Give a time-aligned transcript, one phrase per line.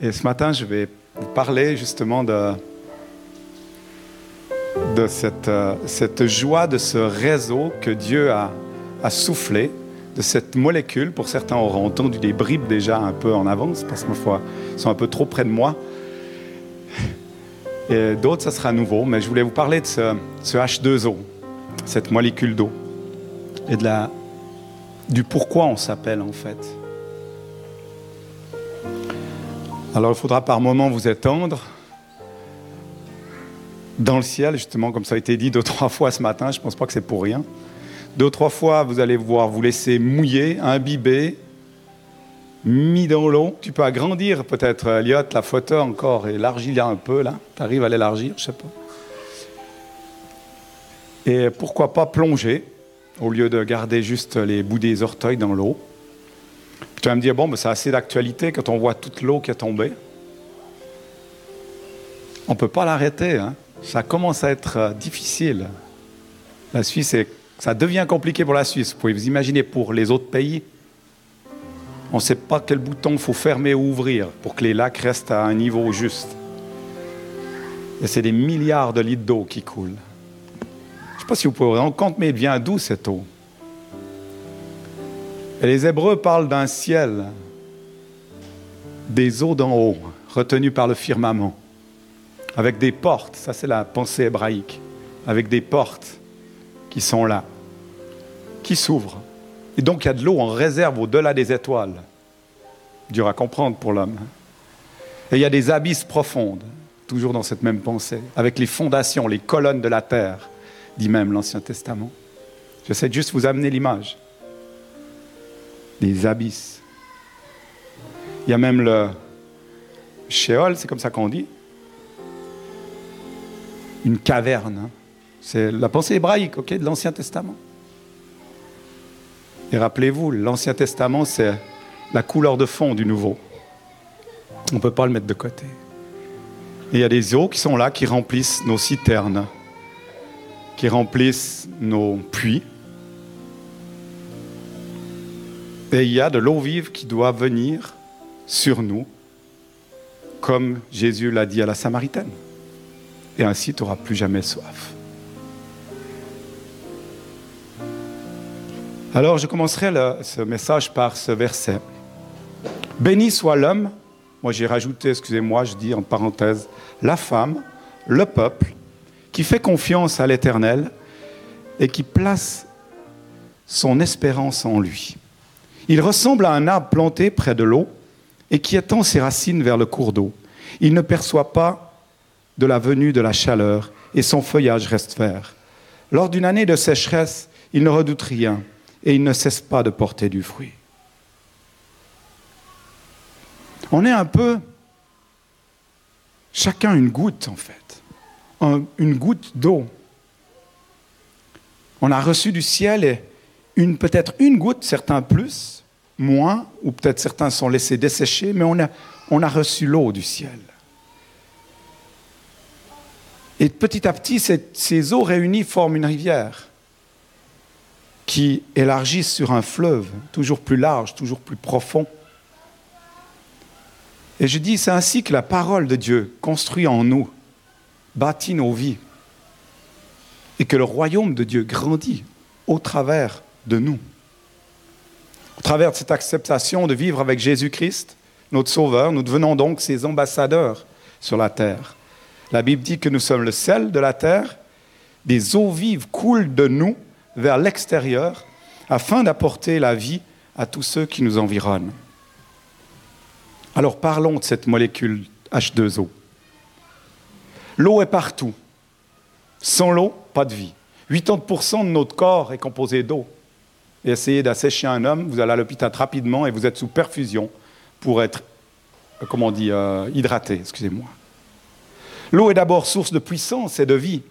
[0.00, 2.52] Et ce matin, je vais vous parler justement de,
[4.96, 8.50] de cette, euh, cette joie de ce réseau que Dieu a,
[9.02, 9.70] a soufflé,
[10.16, 11.12] de cette molécule.
[11.12, 14.14] Pour certains auront entendu des bribes déjà un peu en avance, parce qu'ils
[14.76, 15.76] sont un peu trop près de moi.
[17.88, 21.16] Et d'autres, ça sera nouveau, mais je voulais vous parler de ce, ce H2O,
[21.84, 22.70] cette molécule d'eau,
[23.68, 24.10] et de la,
[25.08, 26.58] du pourquoi on s'appelle en fait.
[29.94, 31.60] Alors il faudra par moments vous étendre
[33.96, 36.58] dans le ciel, justement, comme ça a été dit deux, trois fois ce matin, je
[36.58, 37.44] ne pense pas que c'est pour rien.
[38.16, 41.38] Deux, trois fois, vous allez voir vous laisser mouiller, imbiber,
[42.64, 43.56] mis dans l'eau.
[43.60, 47.34] Tu peux agrandir peut-être, Elliot, la photo encore, élargir un peu, là.
[47.54, 48.68] Tu arrives à l'élargir, je sais pas.
[51.24, 52.64] Et pourquoi pas plonger,
[53.20, 55.78] au lieu de garder juste les bouts des orteils dans l'eau.
[57.00, 59.50] Tu vas me dire, bon, mais c'est assez d'actualité quand on voit toute l'eau qui
[59.50, 59.92] est tombée.
[62.48, 63.36] On ne peut pas l'arrêter.
[63.36, 63.54] Hein.
[63.82, 65.68] Ça commence à être euh, difficile.
[66.72, 67.14] La Suisse,
[67.58, 68.94] ça devient compliqué pour la Suisse.
[68.94, 70.62] Vous pouvez vous imaginer pour les autres pays.
[72.12, 74.98] On ne sait pas quel bouton il faut fermer ou ouvrir pour que les lacs
[74.98, 76.36] restent à un niveau juste.
[78.02, 79.96] Et c'est des milliards de litres d'eau qui coulent.
[80.58, 83.08] Je ne sais pas si vous pouvez vous rendre compte, mais elle vient d'où cette
[83.08, 83.24] eau?
[85.64, 87.24] Et les Hébreux parlent d'un ciel,
[89.08, 89.96] des eaux d'en haut,
[90.28, 91.56] retenues par le firmament,
[92.54, 94.78] avec des portes, ça c'est la pensée hébraïque,
[95.26, 96.18] avec des portes
[96.90, 97.44] qui sont là,
[98.62, 99.22] qui s'ouvrent.
[99.78, 101.94] Et donc il y a de l'eau en réserve au-delà des étoiles.
[103.08, 104.18] Dur à comprendre pour l'homme.
[105.32, 106.62] Et il y a des abysses profondes,
[107.06, 110.50] toujours dans cette même pensée, avec les fondations, les colonnes de la terre,
[110.98, 112.10] dit même l'Ancien Testament.
[112.86, 114.18] J'essaie juste vous amener l'image
[116.04, 116.80] des abysses.
[118.46, 119.08] Il y a même le
[120.28, 121.46] Sheol, c'est comme ça qu'on dit.
[124.04, 124.78] Une caverne.
[124.84, 124.90] Hein.
[125.40, 127.54] C'est la pensée hébraïque ok, de l'Ancien Testament.
[129.72, 131.54] Et rappelez-vous, l'Ancien Testament, c'est
[132.12, 133.38] la couleur de fond du Nouveau.
[134.72, 135.64] On ne peut pas le mettre de côté.
[136.92, 139.46] Et il y a des eaux qui sont là, qui remplissent nos citernes,
[140.76, 142.62] qui remplissent nos puits,
[145.94, 147.94] Et il y a de l'eau vive qui doit venir
[148.48, 149.06] sur nous,
[150.40, 152.30] comme Jésus l'a dit à la Samaritaine.
[153.38, 154.92] Et ainsi, tu n'auras plus jamais soif.
[159.14, 161.78] Alors, je commencerai ce message par ce verset.
[162.98, 163.88] Béni soit l'homme,
[164.42, 166.68] moi j'ai rajouté, excusez-moi, je dis en parenthèse,
[167.02, 167.62] la femme,
[168.08, 168.74] le peuple,
[169.30, 170.90] qui fait confiance à l'Éternel
[171.78, 172.66] et qui place
[173.64, 175.16] son espérance en lui.
[175.88, 177.88] Il ressemble à un arbre planté près de l'eau
[178.50, 180.32] et qui étend ses racines vers le cours d'eau.
[180.80, 181.94] Il ne perçoit pas
[182.58, 185.54] de la venue de la chaleur et son feuillage reste vert.
[186.12, 188.62] Lors d'une année de sécheresse, il ne redoute rien
[189.04, 190.72] et il ne cesse pas de porter du fruit.
[193.92, 194.58] On est un peu
[196.52, 198.02] chacun une goutte en fait,
[198.98, 199.86] une goutte d'eau.
[202.00, 203.22] On a reçu du ciel et
[203.76, 205.84] une, peut-être une goutte, certains plus,
[206.18, 210.58] moins, ou peut-être certains sont laissés dessécher, mais on a, reçu l'eau du ciel.
[213.60, 216.68] Et petit à petit, ces, eaux réunies forment une rivière
[218.26, 222.06] qui élargissent sur un fleuve toujours plus large, toujours plus profond.
[224.40, 227.30] Et je dis, c'est ainsi que la parole de Dieu construit en nous,
[228.16, 228.98] bâtit nos vies,
[230.58, 232.24] et que le royaume de Dieu grandit
[232.66, 233.98] au travers de nous.
[235.58, 238.16] Au travers de cette acceptation de vivre avec Jésus-Christ,
[238.52, 240.86] notre Sauveur, nous devenons donc ses ambassadeurs
[241.20, 241.96] sur la terre.
[242.52, 244.58] La Bible dit que nous sommes le sel de la terre,
[245.24, 246.96] des eaux vives coulent de nous
[247.36, 248.44] vers l'extérieur
[248.88, 250.20] afin d'apporter la vie
[250.56, 251.92] à tous ceux qui nous environnent.
[253.74, 256.08] Alors parlons de cette molécule H2O.
[257.76, 258.54] L'eau est partout.
[259.60, 260.74] Sans l'eau, pas de vie.
[261.10, 263.26] 80% de notre corps est composé d'eau
[264.04, 267.50] et essayez d'assécher un homme, vous allez à l'hôpital rapidement et vous êtes sous perfusion
[268.00, 268.42] pour être,
[269.22, 271.06] euh, comment on dit, euh, hydraté, excusez-moi.
[272.30, 274.22] L'eau est d'abord source de puissance et de vie.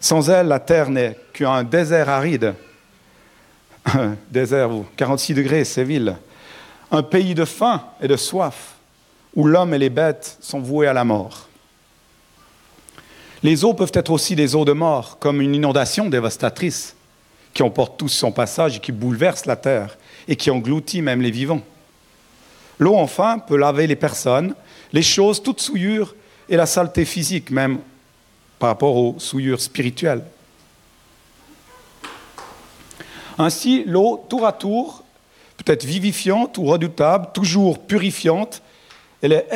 [0.00, 2.54] Sans elle, la terre n'est qu'un désert aride.
[4.30, 6.16] Désert, 46 degrés, Séville.
[6.90, 8.74] Un pays de faim et de soif,
[9.36, 11.48] où l'homme et les bêtes sont voués à la mort.
[13.42, 16.96] Les eaux peuvent être aussi des eaux de mort, comme une inondation dévastatrice
[17.52, 19.96] qui emporte tous son passage et qui bouleverse la terre
[20.28, 21.62] et qui engloutit même les vivants.
[22.78, 24.54] L'eau, enfin, peut laver les personnes,
[24.92, 26.14] les choses, toute souillure
[26.48, 27.78] et la saleté physique, même
[28.58, 30.24] par rapport aux souillures spirituelles.
[33.38, 35.04] Ainsi, l'eau, tour à tour,
[35.56, 38.62] peut être vivifiante ou redoutable, toujours purifiante,
[39.22, 39.46] elle est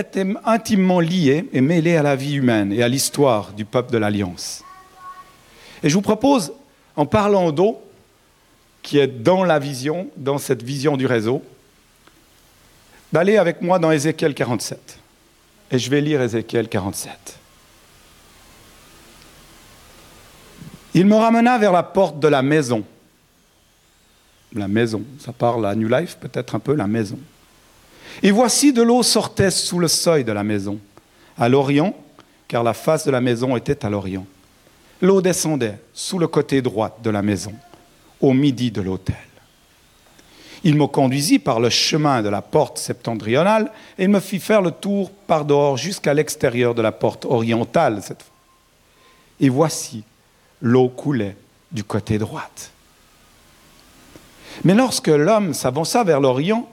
[0.45, 4.63] intimement liée et mêlée à la vie humaine et à l'histoire du peuple de l'Alliance.
[5.83, 6.53] Et je vous propose,
[6.97, 7.81] en parlant d'eau,
[8.83, 11.43] qui est dans la vision, dans cette vision du réseau,
[13.13, 14.99] d'aller avec moi dans Ézéchiel 47.
[15.71, 17.39] Et je vais lire Ézéchiel 47.
[20.95, 22.85] Il me ramena vers la porte de la maison.
[24.55, 27.19] La maison, ça parle à New Life peut-être un peu, la maison.
[28.23, 30.79] Et voici de l'eau sortait sous le seuil de la maison,
[31.37, 31.97] à l'orient,
[32.47, 34.27] car la face de la maison était à l'orient.
[35.01, 37.53] L'eau descendait sous le côté droit de la maison,
[38.21, 39.17] au midi de l'autel.
[40.63, 44.71] Il me conduisit par le chemin de la porte septentrionale et me fit faire le
[44.71, 48.33] tour par dehors jusqu'à l'extérieur de la porte orientale cette fois.
[49.41, 50.05] Et voici,
[50.63, 51.37] l'eau coulait
[51.71, 52.49] du côté droit.
[54.63, 56.69] Mais lorsque l'homme s'avança vers l'Orient,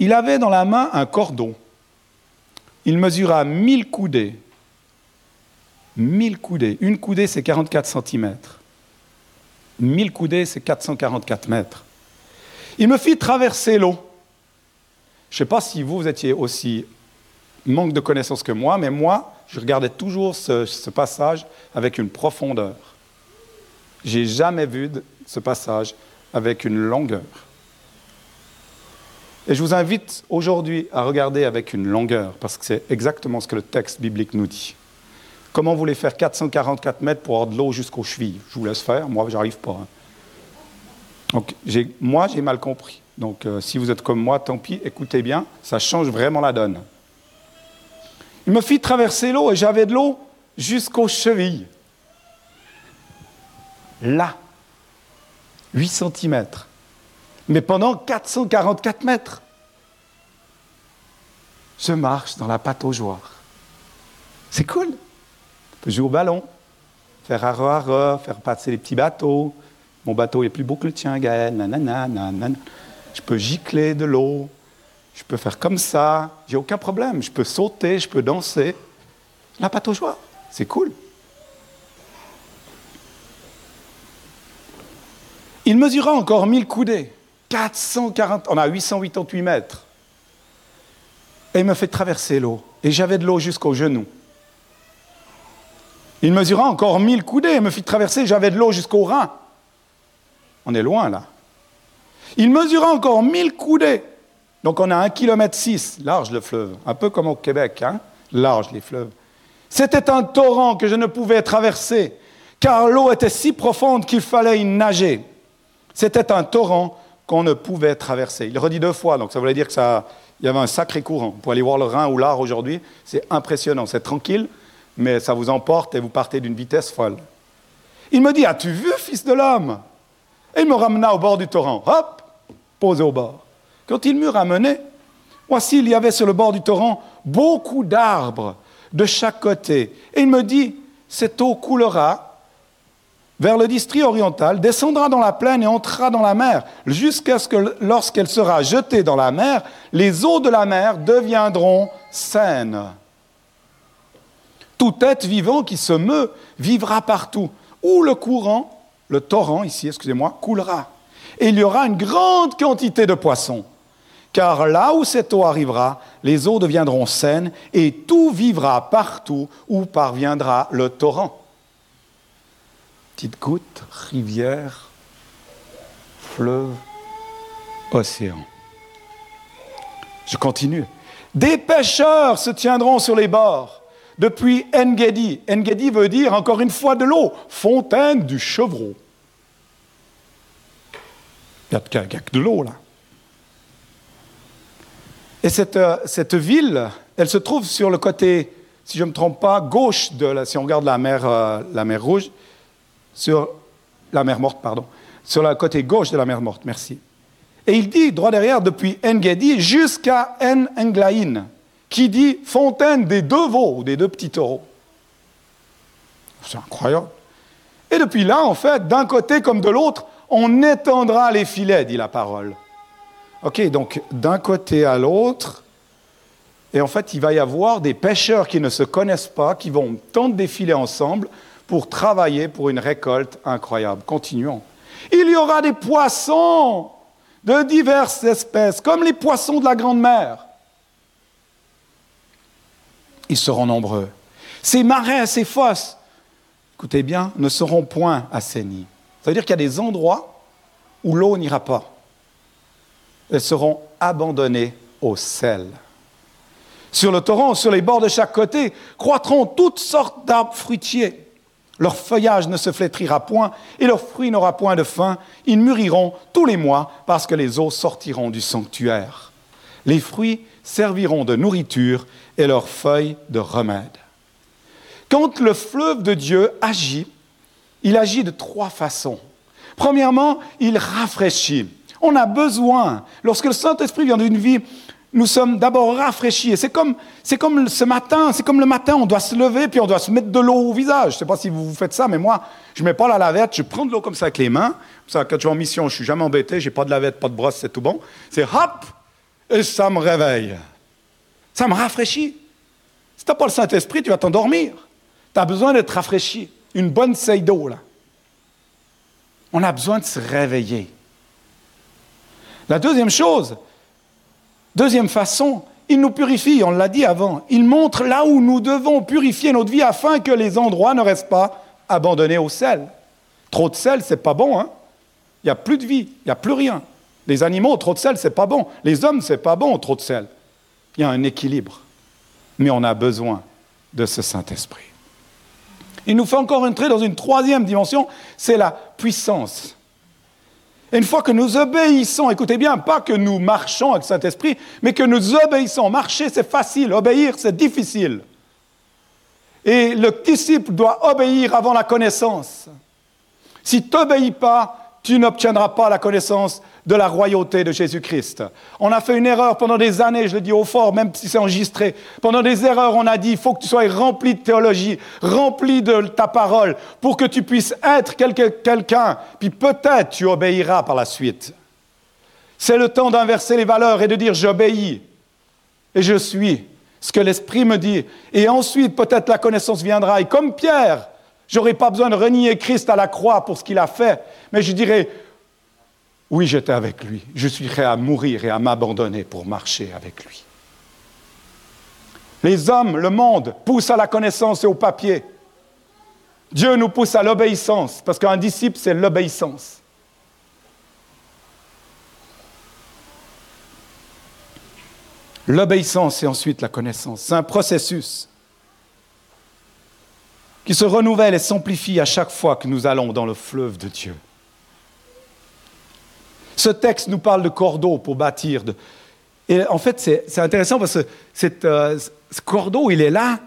[0.00, 1.54] il avait dans la main un cordon.
[2.84, 4.36] Il mesura mille coudées.
[5.96, 6.78] Mille coudées.
[6.80, 8.36] Une coudée, c'est 44 cm.
[9.78, 11.84] Mille coudées, c'est 444 mètres.
[12.78, 13.98] Il me fit traverser l'eau.
[15.30, 16.84] Je ne sais pas si vous, étiez aussi
[17.66, 22.08] manque de connaissances que moi, mais moi, je regardais toujours ce, ce passage avec une
[22.08, 22.76] profondeur.
[24.04, 24.90] J'ai jamais vu
[25.26, 25.94] ce passage
[26.32, 27.22] avec une longueur.
[29.46, 33.48] Et je vous invite aujourd'hui à regarder avec une longueur, parce que c'est exactement ce
[33.48, 34.74] que le texte biblique nous dit.
[35.54, 38.40] Comment voulez faire 444 mètres pour avoir de l'eau jusqu'aux chevilles?
[38.50, 39.78] Je vous laisse faire, moi, j'arrive pas.
[39.82, 39.86] Hein.
[41.32, 41.54] Donc,
[42.00, 43.00] moi, j'ai mal compris.
[43.16, 46.52] Donc, euh, si vous êtes comme moi, tant pis, écoutez bien, ça change vraiment la
[46.52, 46.82] donne.
[48.48, 50.18] Il me fit traverser l'eau et j'avais de l'eau
[50.58, 51.68] jusqu'aux chevilles.
[54.02, 54.34] Là,
[55.72, 56.46] 8 cm.
[57.48, 59.40] Mais pendant 444 mètres,
[61.78, 63.20] je marche dans la pâte aux joies.
[64.50, 64.96] C'est cool.
[65.86, 66.42] Je jouer au ballon,
[67.24, 69.54] faire à faire passer les petits bateaux,
[70.04, 71.56] mon bateau est plus beau que le tien, Gaël.
[71.56, 72.56] Nanana, nanana.
[73.14, 74.48] Je peux gicler de l'eau.
[75.14, 76.30] Je peux faire comme ça.
[76.46, 77.22] J'ai aucun problème.
[77.22, 78.74] Je peux sauter, je peux danser.
[79.60, 80.18] La pâte aux joie.
[80.50, 80.92] C'est cool.
[85.64, 87.12] Il mesura encore 1000 coudées.
[87.48, 89.86] 440, on a 888 mètres.
[91.54, 92.62] Et il me fait traverser l'eau.
[92.82, 94.04] Et j'avais de l'eau jusqu'aux genoux.
[96.24, 97.56] Il mesura encore 1000 coudées.
[97.56, 99.30] Il me fit traverser, j'avais de l'eau jusqu'aux reins.
[100.64, 101.24] On est loin là.
[102.38, 104.02] Il mesura encore 1000 coudées.
[104.64, 108.00] Donc on a 1 km 6, large le fleuve, un peu comme au Québec, hein?
[108.32, 109.10] large les fleuves.
[109.68, 112.14] C'était un torrent que je ne pouvais traverser,
[112.58, 115.20] car l'eau était si profonde qu'il fallait y nager.
[115.92, 118.46] C'était un torrent qu'on ne pouvait traverser.
[118.46, 119.82] Il redit deux fois, donc ça voulait dire qu'il
[120.40, 121.32] y avait un sacré courant.
[121.32, 124.48] Pour aller voir le Rhin ou l'Ar aujourd'hui, c'est impressionnant, c'est tranquille,
[124.96, 127.16] mais ça vous emporte et vous partez d'une vitesse folle.
[128.12, 129.78] Il me dit, as-tu vu, fils de l'homme?
[130.56, 131.82] Et il me ramena au bord du torrent.
[131.86, 132.22] Hop,
[132.78, 133.44] posé au bord.
[133.86, 134.78] Quand il m'eut ramené,
[135.48, 138.56] voici, il y avait sur le bord du torrent beaucoup d'arbres
[138.92, 139.94] de chaque côté.
[140.14, 140.76] Et il me dit,
[141.08, 142.38] cette eau coulera
[143.40, 147.48] vers le district oriental, descendra dans la plaine et entrera dans la mer, jusqu'à ce
[147.48, 152.80] que lorsqu'elle sera jetée dans la mer, les eaux de la mer deviendront saines.
[154.84, 157.48] Tout être vivant qui se meut vivra partout,
[157.82, 158.70] où le courant
[159.08, 160.90] le torrent, ici, excusez-moi, coulera.
[161.38, 163.64] Et il y aura une grande quantité de poissons.
[164.34, 169.86] Car là où cette eau arrivera, les eaux deviendront saines et tout vivra partout où
[169.86, 171.40] parviendra le torrent.
[173.16, 174.90] Petite goutte, rivière,
[176.20, 176.74] fleuve,
[177.90, 178.44] océan.
[180.26, 180.84] Je continue.
[181.34, 183.80] Des pêcheurs se tiendront sur les bords
[184.18, 185.40] depuis Engedi.
[185.48, 188.94] Engedi veut dire encore une fois de l'eau, fontaine du chevreau.
[191.70, 192.72] Il n'y a, que de l'eau là.
[195.42, 198.50] Et cette, euh, cette, ville, elle se trouve sur le côté,
[198.84, 201.60] si je ne me trompe pas, gauche de la, si on regarde la mer, euh,
[201.72, 202.30] la mer Rouge,
[203.12, 203.50] sur
[204.12, 204.86] la mer Morte, pardon,
[205.22, 206.98] sur le côté gauche de la mer Morte, merci.
[207.66, 211.46] Et il dit, droit derrière, depuis Engedi jusqu'à En Englaïn,
[211.94, 214.62] qui dit fontaine des deux veaux, ou des deux petits taureaux.
[216.42, 217.06] C'est incroyable.
[217.88, 221.96] Et depuis là, en fait, d'un côté comme de l'autre, on étendra les filets, dit
[221.96, 222.56] la parole.
[223.44, 225.62] Ok, donc d'un côté à l'autre,
[226.74, 229.70] Et en fait, il va y avoir des pêcheurs qui ne se connaissent pas, qui
[229.70, 231.28] vont tant défiler ensemble
[231.68, 234.02] pour travailler pour une récolte incroyable.
[234.04, 234.60] Continuons.
[235.12, 236.90] Il y aura des poissons
[237.44, 240.43] de diverses espèces, comme les poissons de la grande mer.
[243.28, 244.10] Ils seront nombreux.
[244.62, 245.96] Ces marais, ces fosses,
[246.76, 248.86] écoutez bien, ne seront point assainis.
[249.22, 250.42] Ça veut dire qu'il y a des endroits
[251.02, 251.92] où l'eau n'ira pas.
[253.30, 255.66] Elles seront abandonnées au sel.
[256.92, 261.26] Sur le torrent, sur les bords de chaque côté, croîtront toutes sortes d'arbres fruitiers.
[261.78, 263.50] Leur feuillage ne se flétrira point
[263.80, 265.18] et leur fruit n'aura point de fin.
[265.44, 269.32] Ils mûriront tous les mois parce que les eaux sortiront du sanctuaire.
[269.84, 272.06] Les fruits serviront de nourriture
[272.36, 273.98] et leurs feuilles de remède.
[275.08, 277.06] Quand le fleuve de Dieu agit,
[277.84, 279.20] il agit de trois façons.
[279.76, 281.68] Premièrement, il rafraîchit.
[282.00, 284.58] On a besoin, lorsque le Saint-Esprit vient d'une vie,
[285.12, 286.56] nous sommes d'abord rafraîchis.
[286.56, 289.80] c'est comme, c'est comme ce matin, c'est comme le matin, on doit se lever, puis
[289.80, 291.12] on doit se mettre de l'eau au visage.
[291.12, 292.42] Je ne sais pas si vous, faites ça, mais moi,
[292.74, 294.74] je ne mets pas la lavette, je prends de l'eau comme ça avec les mains.
[295.06, 297.28] Ça, quand je suis en mission, je suis jamais embêté, j'ai pas de lavette, pas
[297.28, 298.00] de brosse, c'est tout bon.
[298.28, 298.84] C'est hop,
[299.54, 300.56] et ça me réveille.
[301.52, 302.36] Ça me rafraîchit.
[303.16, 304.72] Si tu n'as pas le Saint-Esprit, tu vas t'endormir.
[305.32, 306.50] Tu as besoin d'être rafraîchi.
[306.74, 307.78] Une bonne seille d'eau, là.
[309.52, 310.90] On a besoin de se réveiller.
[312.68, 313.56] La deuxième chose,
[314.74, 317.46] deuxième façon, il nous purifie, on l'a dit avant.
[317.50, 321.28] Il montre là où nous devons purifier notre vie afin que les endroits ne restent
[321.28, 322.88] pas abandonnés au sel.
[323.50, 324.70] Trop de sel, c'est pas bon, hein?
[325.42, 326.82] Il n'y a plus de vie, il n'y a plus rien.
[327.26, 328.66] Les animaux, trop de sel, c'est pas bon.
[328.84, 330.26] Les hommes, c'est pas bon, trop de sel.
[330.96, 331.80] Il y a un équilibre.
[332.58, 333.42] Mais on a besoin
[333.92, 334.84] de ce Saint-Esprit.
[336.06, 339.76] Il nous fait encore entrer dans une troisième dimension, c'est la puissance.
[340.92, 345.02] Une fois que nous obéissons, écoutez bien, pas que nous marchons avec Saint-Esprit, mais que
[345.02, 345.90] nous obéissons.
[345.90, 348.20] Marcher, c'est facile, obéir, c'est difficile.
[349.64, 352.66] Et le disciple doit obéir avant la connaissance.
[353.62, 358.42] Si tu n'obéis pas, tu n'obtiendras pas la connaissance de la royauté de Jésus-Christ.
[358.78, 361.28] On a fait une erreur pendant des années, je le dis au fort, même si
[361.28, 361.94] c'est enregistré.
[362.20, 365.82] Pendant des erreurs, on a dit, il faut que tu sois rempli de théologie, rempli
[365.82, 371.04] de ta parole, pour que tu puisses être quelqu'un, puis peut-être tu obéiras par la
[371.06, 371.54] suite.
[372.58, 375.02] C'est le temps d'inverser les valeurs et de dire, j'obéis
[375.94, 376.64] et je suis
[377.00, 378.04] ce que l'Esprit me dit.
[378.32, 380.20] Et ensuite, peut-être la connaissance viendra.
[380.20, 381.08] Et comme Pierre,
[381.46, 384.22] j'aurais pas besoin de renier Christ à la croix pour ce qu'il a fait,
[384.52, 385.08] mais je dirais,
[386.30, 387.22] oui, j'étais avec lui.
[387.34, 390.44] Je suis prêt à mourir et à m'abandonner pour marcher avec lui.
[392.42, 395.24] Les hommes, le monde, poussent à la connaissance et au papier.
[396.52, 399.80] Dieu nous pousse à l'obéissance, parce qu'un disciple, c'est l'obéissance.
[405.46, 407.22] L'obéissance et ensuite la connaissance.
[407.22, 408.28] C'est un processus
[410.64, 413.88] qui se renouvelle et s'amplifie à chaque fois que nous allons dans le fleuve de
[413.88, 414.14] Dieu.
[416.56, 418.62] Ce texte nous parle de cordeau pour bâtir.
[419.48, 420.98] Et en fait, c'est intéressant parce
[421.38, 423.38] que euh, ce cordeau, il est là.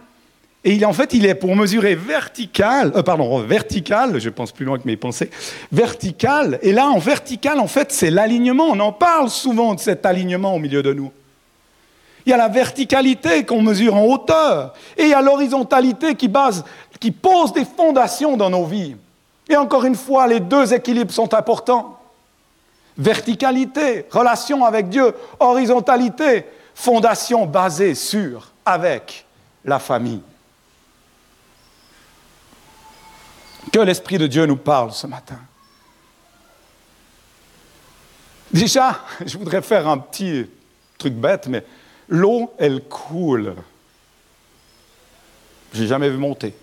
[0.64, 4.66] Et il, en fait, il est pour mesurer vertical, euh, pardon, vertical, je pense plus
[4.66, 5.30] loin que mes pensées,
[5.72, 6.60] vertical.
[6.62, 8.66] Et là, en vertical, en fait, c'est l'alignement.
[8.66, 11.12] On en parle souvent de cet alignement au milieu de nous.
[12.26, 14.74] Il y a la verticalité qu'on mesure en hauteur.
[14.98, 16.30] Et il y a l'horizontalité qui,
[17.00, 18.98] qui pose des fondations dans nos vies.
[19.50, 21.97] Et encore une fois, les deux équilibres sont importants.
[22.98, 25.14] Verticalité, relation avec Dieu.
[25.40, 29.26] Horizontalité, fondation basée sur, avec
[29.64, 30.22] la famille.
[33.72, 35.40] Que l'Esprit de Dieu nous parle ce matin.
[38.52, 40.50] Déjà, je voudrais faire un petit
[40.98, 41.64] truc bête, mais
[42.08, 43.56] l'eau, elle coule.
[45.74, 46.56] Je n'ai jamais vu monter.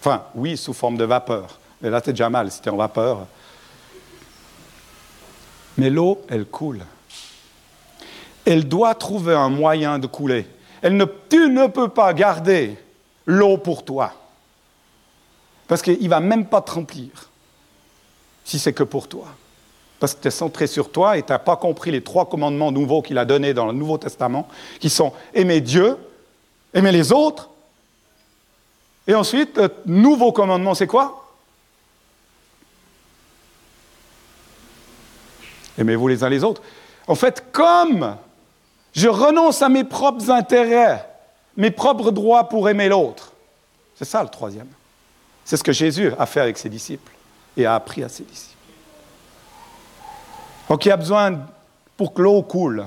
[0.00, 1.58] Enfin, oui, sous forme de vapeur.
[1.82, 3.26] Mais là, c'est déjà mal, c'était en vapeur.
[5.78, 6.84] Mais l'eau, elle coule.
[8.44, 10.46] Elle doit trouver un moyen de couler.
[10.82, 12.76] Elle ne, tu ne peux pas garder
[13.26, 14.12] l'eau pour toi.
[15.68, 17.30] Parce qu'il ne va même pas te remplir
[18.44, 19.26] si c'est que pour toi.
[20.00, 22.72] Parce que tu es centré sur toi et tu n'as pas compris les trois commandements
[22.72, 24.48] nouveaux qu'il a donnés dans le Nouveau Testament,
[24.80, 25.96] qui sont aimer Dieu,
[26.72, 27.50] aimer les autres.
[29.06, 31.27] Et ensuite, le nouveau commandement, c'est quoi?
[35.78, 36.62] Aimez-vous les uns les autres.
[37.06, 38.16] En fait, comme
[38.92, 41.08] je renonce à mes propres intérêts,
[41.56, 43.32] mes propres droits pour aimer l'autre,
[43.96, 44.68] c'est ça le troisième.
[45.44, 47.12] C'est ce que Jésus a fait avec ses disciples
[47.56, 48.54] et a appris à ses disciples.
[50.68, 51.40] Donc il y a besoin,
[51.96, 52.86] pour que l'eau coule,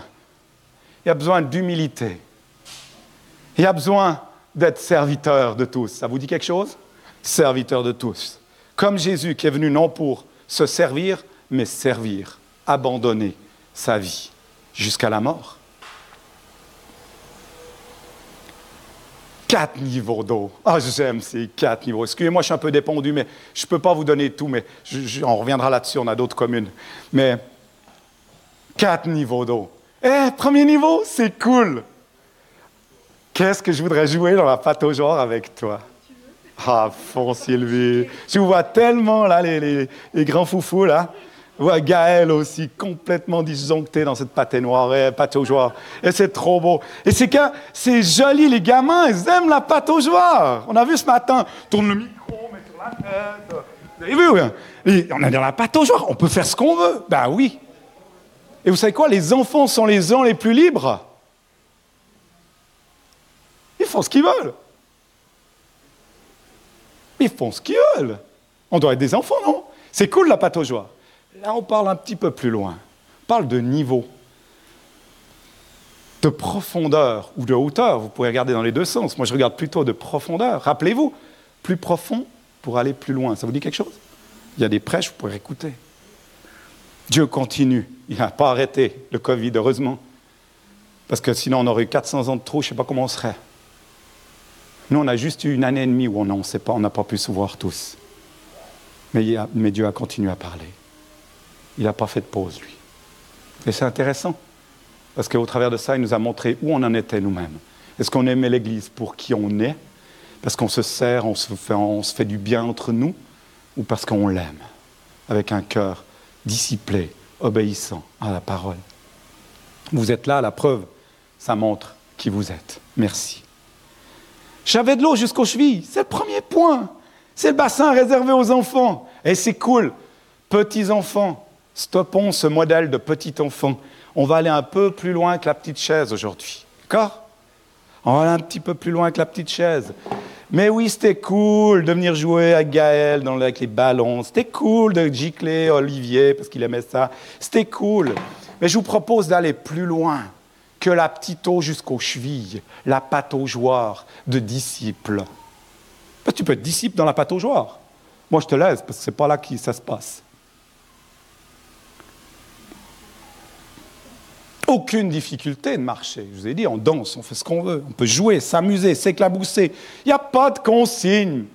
[1.03, 2.21] il y a besoin d'humilité.
[3.57, 4.21] Il y a besoin
[4.53, 5.87] d'être serviteur de tous.
[5.87, 6.77] Ça vous dit quelque chose?
[7.23, 8.39] Serviteur de tous.
[8.75, 13.35] Comme Jésus qui est venu non pour se servir, mais servir, abandonner
[13.73, 14.31] sa vie
[14.73, 15.57] jusqu'à la mort.
[19.47, 20.49] Quatre niveaux d'eau.
[20.63, 22.05] Ah, j'aime ces quatre niveaux.
[22.05, 24.65] Excusez-moi, je suis un peu dépendu, mais je ne peux pas vous donner tout, mais
[25.23, 26.69] on reviendra là-dessus, on a d'autres communes.
[27.11, 27.37] Mais
[28.77, 29.69] quatre niveaux d'eau.
[30.01, 31.83] Eh, premier niveau, c'est cool.
[33.33, 35.81] Qu'est-ce que je voudrais jouer dans la pâte au genre avec toi?
[36.65, 38.07] Ah, fond, Sylvie.
[38.33, 41.13] Vous vois tellement, là, les, les grands foufous, là.
[41.61, 45.11] Ouais, Gaël aussi, complètement disjoncté dans cette patinoire, et
[45.43, 45.71] joie.
[46.01, 46.81] Et c'est trop beau.
[47.05, 47.37] Et c'est que
[47.71, 49.63] c'est joli, les gamins, ils aiment la
[49.99, 50.65] joie.
[50.67, 53.55] On a vu ce matin, tourne le micro, met sur la tête.
[53.99, 54.51] Vous avez vu, hein?
[55.11, 57.03] on a dans la joie, on peut faire ce qu'on veut.
[57.07, 57.59] Ben oui.
[58.65, 61.05] Et vous savez quoi, les enfants sont les gens les plus libres.
[63.79, 64.53] Ils font ce qu'ils veulent.
[67.19, 68.17] Ils font ce qu'ils veulent.
[68.71, 69.63] On doit être des enfants, non?
[69.91, 70.89] C'est cool la pâte aux joie.
[71.39, 72.77] Là, on parle un petit peu plus loin.
[73.23, 74.05] On parle de niveau,
[76.21, 77.99] de profondeur ou de hauteur.
[77.99, 79.17] Vous pouvez regarder dans les deux sens.
[79.17, 80.61] Moi, je regarde plutôt de profondeur.
[80.61, 81.13] Rappelez-vous,
[81.63, 82.25] plus profond
[82.61, 83.35] pour aller plus loin.
[83.35, 83.93] Ça vous dit quelque chose?
[84.57, 85.73] Il y a des prêches, vous pouvez écouter.
[87.09, 87.89] Dieu continue.
[88.09, 89.99] Il n'a pas arrêté le Covid, heureusement.
[91.07, 93.03] Parce que sinon, on aurait eu 400 ans de trop, je ne sais pas comment
[93.03, 93.35] on serait.
[94.89, 96.79] Nous, on a juste eu une année et demie où on ne sait pas, on
[96.79, 97.97] n'a pas pu se voir tous.
[99.13, 100.67] Mais, mais Dieu a continué à parler
[101.77, 102.75] il n'a pas fait de pause, lui.
[103.65, 104.37] Et c'est intéressant,
[105.15, 107.57] parce qu'au travers de ça, il nous a montré où on en était nous-mêmes.
[107.99, 109.75] Est-ce qu'on aimait l'Église pour qui on est,
[110.41, 113.13] parce qu'on se sert, on se, fait, on se fait du bien entre nous,
[113.77, 114.59] ou parce qu'on l'aime,
[115.29, 116.03] avec un cœur
[116.45, 118.77] disciplé, obéissant à la parole?
[119.91, 120.85] Vous êtes là, la preuve,
[121.37, 122.79] ça montre qui vous êtes.
[122.97, 123.43] Merci.
[124.65, 126.89] J'avais de l'eau jusqu'aux chevilles, c'est le premier point.
[127.35, 129.09] C'est le bassin réservé aux enfants.
[129.25, 129.93] Et c'est cool.
[130.49, 133.79] Petits enfants, Stoppons ce modèle de petit enfant.
[134.15, 136.65] On va aller un peu plus loin que la petite chaise aujourd'hui.
[136.83, 137.23] D'accord?
[138.03, 139.93] On va aller un petit peu plus loin que la petite chaise.
[140.51, 144.21] Mais oui, c'était cool de venir jouer avec Gaël dans, avec les ballons.
[144.23, 147.09] C'était cool de gicler Olivier parce qu'il aimait ça.
[147.39, 148.13] C'était cool.
[148.59, 150.23] Mais je vous propose d'aller plus loin
[150.79, 153.01] que la petite eau jusqu'aux chevilles, la
[153.45, 155.23] joueurs de disciples.
[156.35, 157.79] tu peux être disciple dans la joueurs.
[158.29, 160.23] Moi, je te laisse parce que ce n'est pas là que ça se passe.
[164.71, 166.27] Aucune difficulté de marcher.
[166.33, 168.95] Je vous ai dit, on danse, on fait ce qu'on veut, on peut jouer, s'amuser,
[168.95, 169.71] s'éclabousser.
[170.05, 171.45] Il n'y a pas de consigne.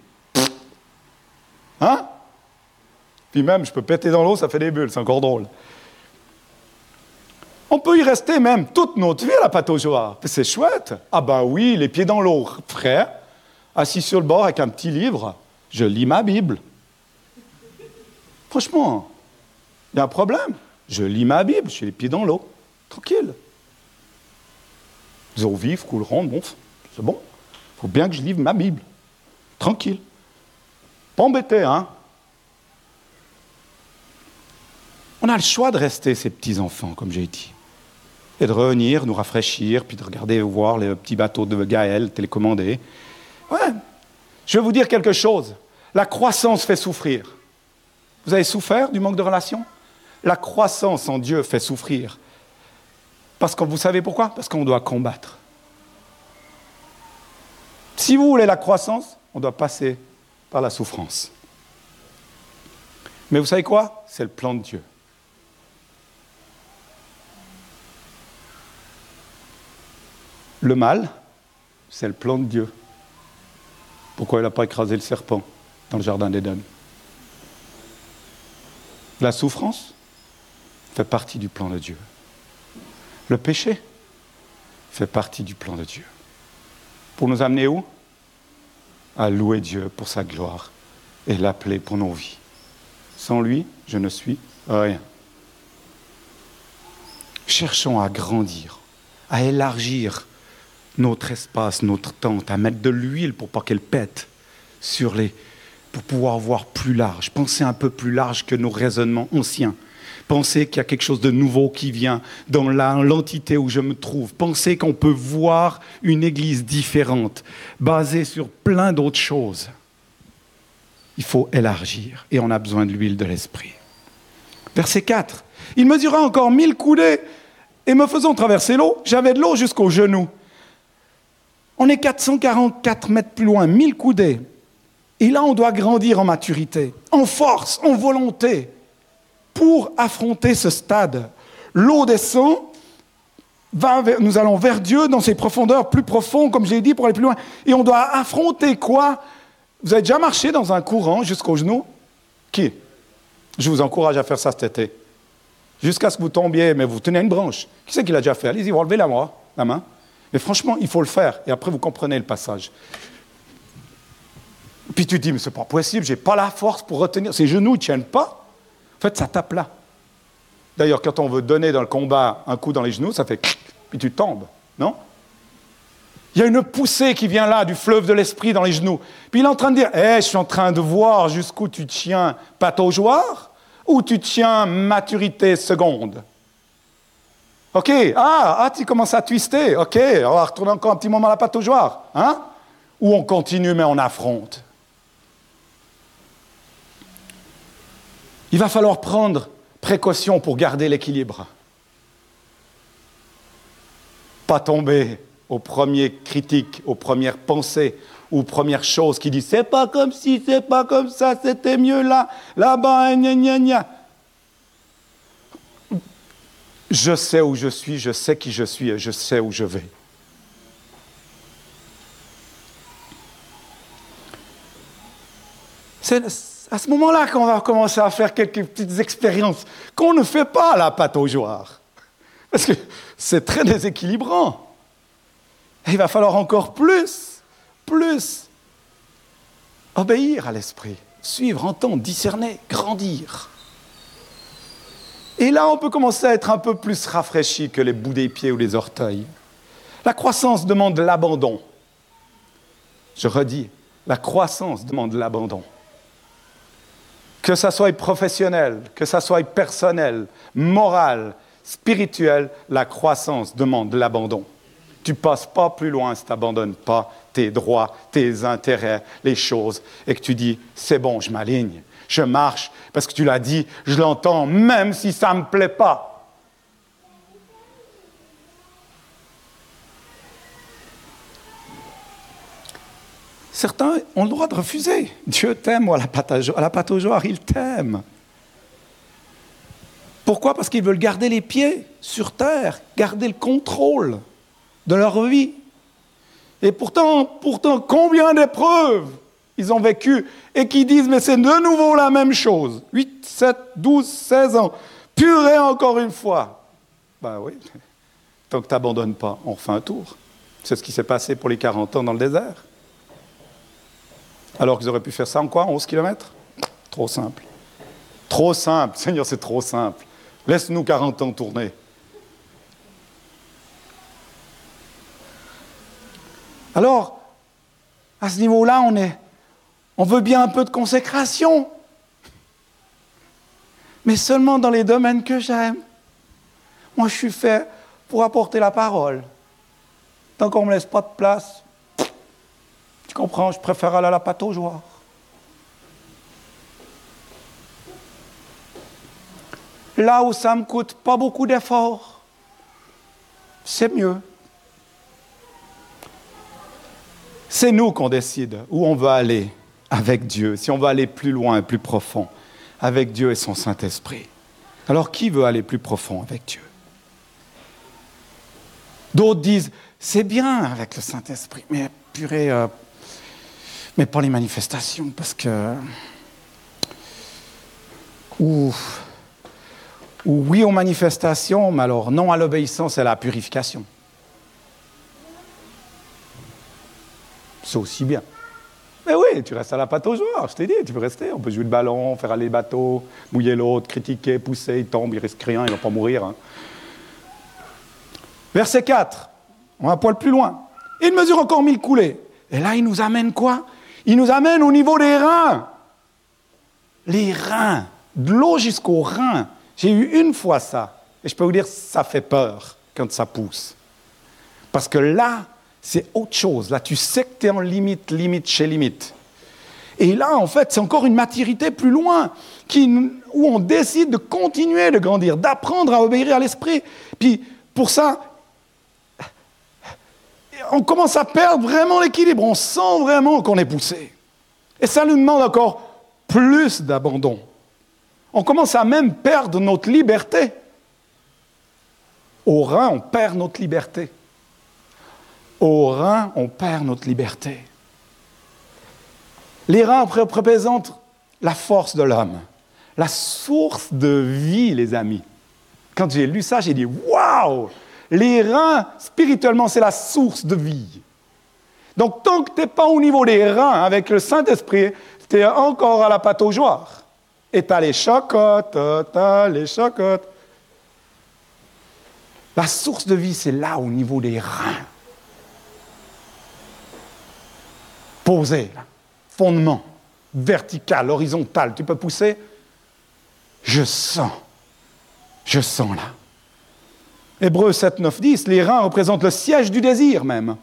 [1.80, 2.06] Hein?
[3.32, 5.46] Puis même, je peux péter dans l'eau, ça fait des bulles, c'est encore drôle.
[7.68, 9.70] On peut y rester même toute notre vie à la pâte
[10.24, 10.94] C'est chouette.
[11.10, 13.08] Ah ben oui, les pieds dans l'eau, frais,
[13.74, 15.34] assis sur le bord avec un petit livre,
[15.70, 16.58] je lis ma Bible.
[18.48, 19.10] Franchement,
[19.92, 20.54] il y a un problème.
[20.88, 22.48] Je lis ma Bible, j'ai les pieds dans l'eau.
[22.88, 23.34] Tranquille.
[25.42, 26.40] Eaux vives couleront, bon,
[26.94, 27.20] c'est bon.
[27.76, 28.80] Il faut bien que je livre ma Bible.
[29.58, 29.98] Tranquille.
[31.14, 31.88] Pas embêté, hein
[35.22, 37.52] On a le choix de rester ces petits-enfants, comme j'ai dit.
[38.40, 42.78] Et de revenir, nous rafraîchir, puis de regarder voir les petits bateaux de Gaël télécommandés.
[43.50, 43.72] Ouais.
[44.46, 45.54] Je vais vous dire quelque chose.
[45.94, 47.34] La croissance fait souffrir.
[48.26, 49.64] Vous avez souffert du manque de relation
[50.22, 52.18] La croissance en Dieu fait souffrir.
[53.38, 54.30] Parce que vous savez pourquoi?
[54.34, 55.36] Parce qu'on doit combattre.
[57.96, 59.98] Si vous voulez la croissance, on doit passer
[60.50, 61.30] par la souffrance.
[63.30, 64.04] Mais vous savez quoi?
[64.08, 64.82] C'est le plan de Dieu.
[70.60, 71.10] Le mal,
[71.90, 72.72] c'est le plan de Dieu.
[74.16, 75.42] Pourquoi il n'a pas écrasé le serpent
[75.90, 76.58] dans le jardin d'Éden?
[79.20, 79.94] La souffrance
[80.94, 81.96] fait partie du plan de Dieu.
[83.28, 83.80] Le péché
[84.92, 86.04] fait partie du plan de Dieu.
[87.16, 87.84] Pour nous amener où?
[89.16, 90.70] À louer Dieu pour sa gloire
[91.26, 92.36] et l'appeler pour nos vies.
[93.16, 95.00] Sans lui, je ne suis rien.
[97.46, 98.78] Cherchons à grandir,
[99.30, 100.26] à élargir
[100.98, 104.28] notre espace, notre tente, à mettre de l'huile pour pas qu'elle pète
[104.80, 105.34] sur les,
[105.92, 109.74] pour pouvoir voir plus large, penser un peu plus large que nos raisonnements anciens
[110.28, 113.94] Pensez qu'il y a quelque chose de nouveau qui vient dans l'entité où je me
[113.94, 114.34] trouve.
[114.34, 117.44] Pensez qu'on peut voir une église différente,
[117.78, 119.70] basée sur plein d'autres choses.
[121.16, 123.72] Il faut élargir et on a besoin de l'huile de l'esprit.
[124.74, 125.44] Verset 4.
[125.76, 127.20] Il mesura encore mille coudées
[127.86, 130.28] et me faisant traverser l'eau, j'avais de l'eau jusqu'aux genoux.
[131.78, 134.40] On est 444 mètres plus loin, 1000 coudées.
[135.20, 138.68] Et là, on doit grandir en maturité, en force, en volonté,
[139.56, 141.30] pour affronter ce stade.
[141.72, 142.58] L'eau descend,
[144.20, 147.22] nous allons vers Dieu dans ses profondeurs plus profondes, comme j'ai dit, pour aller plus
[147.22, 147.34] loin.
[147.64, 149.22] Et on doit affronter quoi?
[149.82, 151.84] Vous avez déjà marché dans un courant jusqu'au genou?
[152.52, 152.70] Qui?
[153.58, 154.92] Je vous encourage à faire ça cet été.
[155.82, 157.66] Jusqu'à ce que vous tombiez, mais vous tenez une branche.
[157.86, 158.48] Qui c'est qui l'a déjà fait?
[158.48, 159.08] Allez-y, vous relevez la.
[159.56, 159.82] La main.
[160.32, 161.40] Mais franchement, il faut le faire.
[161.46, 162.70] Et après, vous comprenez le passage.
[164.94, 167.32] Puis tu dis, mais c'est pas possible, j'ai pas la force pour retenir.
[167.32, 168.45] Ces genoux ne tiennent pas.
[168.98, 169.68] En fait, ça tape là.
[170.76, 173.40] D'ailleurs, quand on veut donner dans le combat un coup dans les genoux, ça fait
[173.88, 174.44] puis tu tombes,
[174.78, 174.94] non?
[176.34, 179.00] Il y a une poussée qui vient là du fleuve de l'esprit dans les genoux.
[179.30, 181.66] Puis il est en train de dire Eh, je suis en train de voir jusqu'où
[181.66, 183.50] tu tiens pataugeoire
[183.86, 186.22] ou tu tiens maturité seconde.
[187.72, 189.76] Ok, ah, ah, tu commences à twister.
[189.76, 192.02] Ok, on va retourner encore un petit moment à la pataugeoire.
[192.14, 192.38] Hein?
[193.00, 194.62] Ou on continue mais on affronte.
[198.52, 199.48] Il va falloir prendre
[199.80, 201.46] précaution pour garder l'équilibre.
[204.46, 207.96] Pas tomber aux premiers critiques, aux premières pensées,
[208.30, 212.02] aux premières choses qui disent c'est pas comme si, c'est pas comme ça, c'était mieux
[212.02, 213.88] là, là-bas, gna gna gna.
[216.90, 219.64] Je sais où je suis, je sais qui je suis et je sais où je
[219.64, 219.86] vais.
[226.00, 226.22] C'est
[226.70, 230.76] à ce moment-là qu'on va commencer à faire quelques petites expériences qu'on ne fait pas
[230.76, 231.80] la pâte au joueur.
[232.50, 232.72] Parce que
[233.16, 234.74] c'est très déséquilibrant.
[235.86, 237.42] il va falloir encore plus,
[237.84, 238.48] plus
[239.94, 243.48] obéir à l'esprit, suivre, entendre, discerner, grandir.
[245.38, 248.28] Et là, on peut commencer à être un peu plus rafraîchi que les bouts des
[248.28, 249.26] pieds ou les orteils.
[250.04, 251.60] La croissance demande l'abandon.
[253.16, 253.68] Je redis,
[254.06, 255.62] la croissance demande l'abandon
[257.46, 261.32] que ça soit professionnel, que ça soit personnel, moral,
[261.62, 264.42] spirituel, la croissance demande l'abandon.
[265.04, 269.80] Tu passes pas plus loin si tu n'abandonnes pas tes droits, tes intérêts, les choses,
[270.08, 273.64] et que tu dis, c'est bon, je m'aligne, je marche, parce que tu l'as dit,
[273.84, 276.15] je l'entends, même si ça ne me plaît pas.
[283.56, 285.10] Certains ont le droit de refuser.
[285.26, 286.90] Dieu t'aime, ou à la pâte
[287.24, 288.02] il t'aime.
[290.26, 290.52] Pourquoi?
[290.52, 294.18] Parce qu'ils veulent garder les pieds sur terre, garder le contrôle
[294.86, 295.54] de leur vie.
[296.60, 299.08] Et pourtant, pourtant, combien d'épreuves
[299.56, 302.82] ils ont vécu et qui disent, mais c'est de nouveau la même chose.
[302.92, 304.72] 8, 7, 12, 16 ans.
[305.14, 306.62] Purée encore une fois.
[307.22, 307.54] Ben oui,
[308.50, 310.14] tant que tu n'abandonnes pas, on refait un tour.
[310.62, 312.66] C'est ce qui s'est passé pour les 40 ans dans le désert.
[314.58, 316.32] Alors qu'ils auraient pu faire ça en quoi 11 km
[316.90, 317.42] Trop simple.
[318.28, 318.96] Trop simple.
[318.98, 320.06] Seigneur, c'est trop simple.
[320.46, 321.72] Laisse-nous 40 ans tourner.
[326.74, 327.18] Alors,
[328.20, 328.94] à ce niveau-là, on,
[329.96, 331.68] on veut bien un peu de consécration,
[334.04, 335.76] mais seulement dans les domaines que j'aime.
[336.96, 337.66] Moi, je suis fait
[338.08, 339.24] pour apporter la parole.
[340.38, 341.62] Tant qu'on ne me laisse pas de place,
[343.16, 344.82] comprends, je préfère aller à la pâte aux joie.
[349.96, 352.20] Là où ça ne me coûte pas beaucoup d'efforts,
[353.64, 354.16] c'est mieux.
[357.48, 359.50] C'est nous qu'on décide où on va aller
[359.88, 362.28] avec Dieu, si on va aller plus loin et plus profond
[362.78, 364.28] avec Dieu et son Saint-Esprit.
[364.88, 366.60] Alors qui veut aller plus profond avec Dieu?
[369.14, 372.66] D'autres disent, c'est bien avec le Saint-Esprit, mais purée, euh,
[373.96, 375.74] mais pas les manifestations, parce que.
[378.38, 378.74] Ou,
[380.26, 383.84] oui aux manifestations, mais alors non à l'obéissance et à la purification.
[387.62, 388.22] C'est aussi bien.
[389.06, 391.32] Mais oui, tu restes à la pâte aux joueurs, je t'ai dit, tu peux rester.
[391.32, 395.14] On peut jouer le ballon, faire aller le bateau, mouiller l'autre, critiquer, pousser, il tombe,
[395.14, 396.24] il risque rien, il ne va pas mourir.
[396.24, 396.34] Hein.
[398.52, 399.30] Verset 4,
[399.80, 400.62] on va un poil plus loin.
[401.00, 402.18] Il mesure encore mille coulées.
[402.50, 403.64] Et là, il nous amène quoi?
[404.06, 405.68] Il nous amène au niveau des reins.
[407.06, 409.48] Les reins, de l'eau jusqu'aux reins.
[409.76, 411.02] J'ai eu une fois ça.
[411.22, 413.74] Et je peux vous dire, ça fait peur quand ça pousse.
[414.72, 415.44] Parce que là,
[415.82, 416.70] c'est autre chose.
[416.70, 419.12] Là, tu sais que tu es en limite, limite chez limite.
[419.98, 422.30] Et là, en fait, c'est encore une maturité plus loin,
[423.32, 426.82] où on décide de continuer de grandir, d'apprendre à obéir à l'esprit.
[427.18, 427.42] Puis,
[427.74, 428.20] pour ça,
[430.72, 434.12] on commence à perdre vraiment l'équilibre, on sent vraiment qu'on est poussé.
[434.80, 435.82] Et ça nous demande encore
[436.28, 437.38] plus d'abandon.
[438.32, 440.52] On commence à même perdre notre liberté.
[442.44, 444.10] Au rein, on perd notre liberté.
[445.58, 447.58] Au rein, on perd notre liberté.
[449.68, 450.94] Les reins représentent
[451.40, 452.38] la force de l'homme,
[452.96, 455.22] la source de vie, les amis.
[455.94, 457.70] Quand j'ai lu ça, j'ai dit Waouh
[458.10, 461.00] Les reins, spirituellement, c'est la source de vie.
[461.96, 464.92] Donc, tant que tu n'es pas au niveau des reins avec le Saint-Esprit,
[465.28, 467.02] tu es encore à la pataugeoire.
[467.52, 468.76] Et tu as les chocottes,
[469.12, 470.28] tu les chocottes.
[472.54, 474.84] La source de vie, c'est là, au niveau des reins.
[478.24, 478.70] Posé,
[479.30, 479.82] fondement,
[480.34, 481.74] vertical, horizontal.
[481.74, 482.36] Tu peux pousser?
[483.62, 484.32] Je sens.
[485.44, 486.02] Je sens là.
[487.40, 490.56] Hébreu 7, 9, 10, les reins représentent le siège du désir même.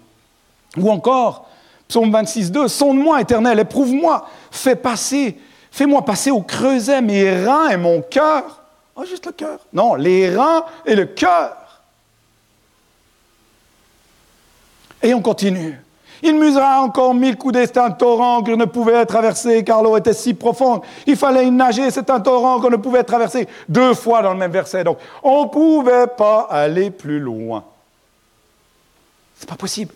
[0.78, 1.48] Ou encore,
[1.88, 5.38] psaume 26, 2, sonde-moi éternel, éprouve-moi, fais passer,
[5.72, 8.62] fais-moi passer au creuset mes reins et mon cœur.
[8.96, 9.60] Oh, juste le cœur.
[9.72, 11.82] Non, les reins et le cœur.
[15.02, 15.83] Et on continue.
[16.26, 20.14] Il musera encore mille coups d'est un torrent que ne pouvait traverser car l'eau était
[20.14, 20.82] si profonde.
[21.06, 24.40] Il fallait y nager, c'est un torrent qu'on ne pouvait traverser deux fois dans le
[24.40, 24.86] même verset.
[24.86, 27.66] Donc, on ne pouvait pas aller plus loin.
[29.36, 29.94] C'est pas possible.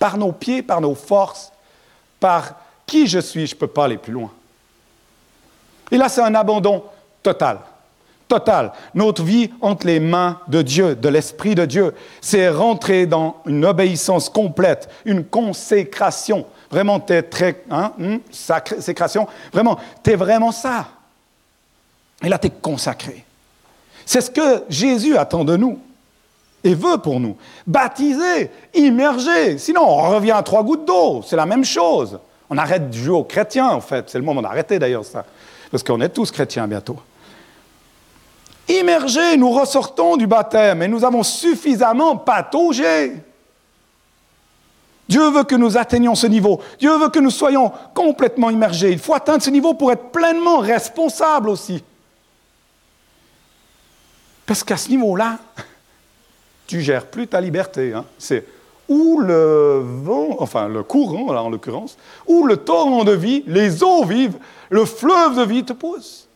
[0.00, 1.52] Par nos pieds, par nos forces,
[2.18, 4.32] par qui je suis, je ne peux pas aller plus loin.
[5.92, 6.82] Et là, c'est un abandon
[7.22, 7.58] total
[8.34, 8.72] total.
[8.94, 11.94] Notre vie entre les mains de Dieu, de l'Esprit de Dieu.
[12.20, 16.46] C'est rentrer dans une obéissance complète, une consécration.
[16.70, 17.62] Vraiment, tu es très.
[17.70, 18.16] Hein, hmm,
[18.80, 19.28] sécration.
[19.52, 20.88] Vraiment, tu es vraiment ça.
[22.22, 23.24] Et là, tu es consacré.
[24.04, 25.78] C'est ce que Jésus attend de nous
[26.64, 27.36] et veut pour nous.
[27.66, 29.58] Baptiser, immerger.
[29.58, 31.22] Sinon, on revient à trois gouttes d'eau.
[31.24, 32.18] C'est la même chose.
[32.50, 34.10] On arrête de jouer aux chrétiens, en fait.
[34.10, 35.24] C'est le moment d'arrêter d'ailleurs ça.
[35.70, 36.98] Parce qu'on est tous chrétiens bientôt.
[38.68, 43.12] Immergés, nous ressortons du baptême et nous avons suffisamment pataugé.
[45.06, 46.60] Dieu veut que nous atteignions ce niveau.
[46.78, 48.90] Dieu veut que nous soyons complètement immergés.
[48.90, 51.84] Il faut atteindre ce niveau pour être pleinement responsable aussi.
[54.46, 55.38] Parce qu'à ce niveau-là,
[56.66, 57.92] tu gères plus ta liberté.
[57.92, 58.06] Hein.
[58.18, 58.46] C'est
[58.88, 61.96] ou le vent, enfin le courant, en l'occurrence,
[62.26, 64.36] ou le torrent de vie, les eaux vives,
[64.70, 66.28] le fleuve de vie te pousse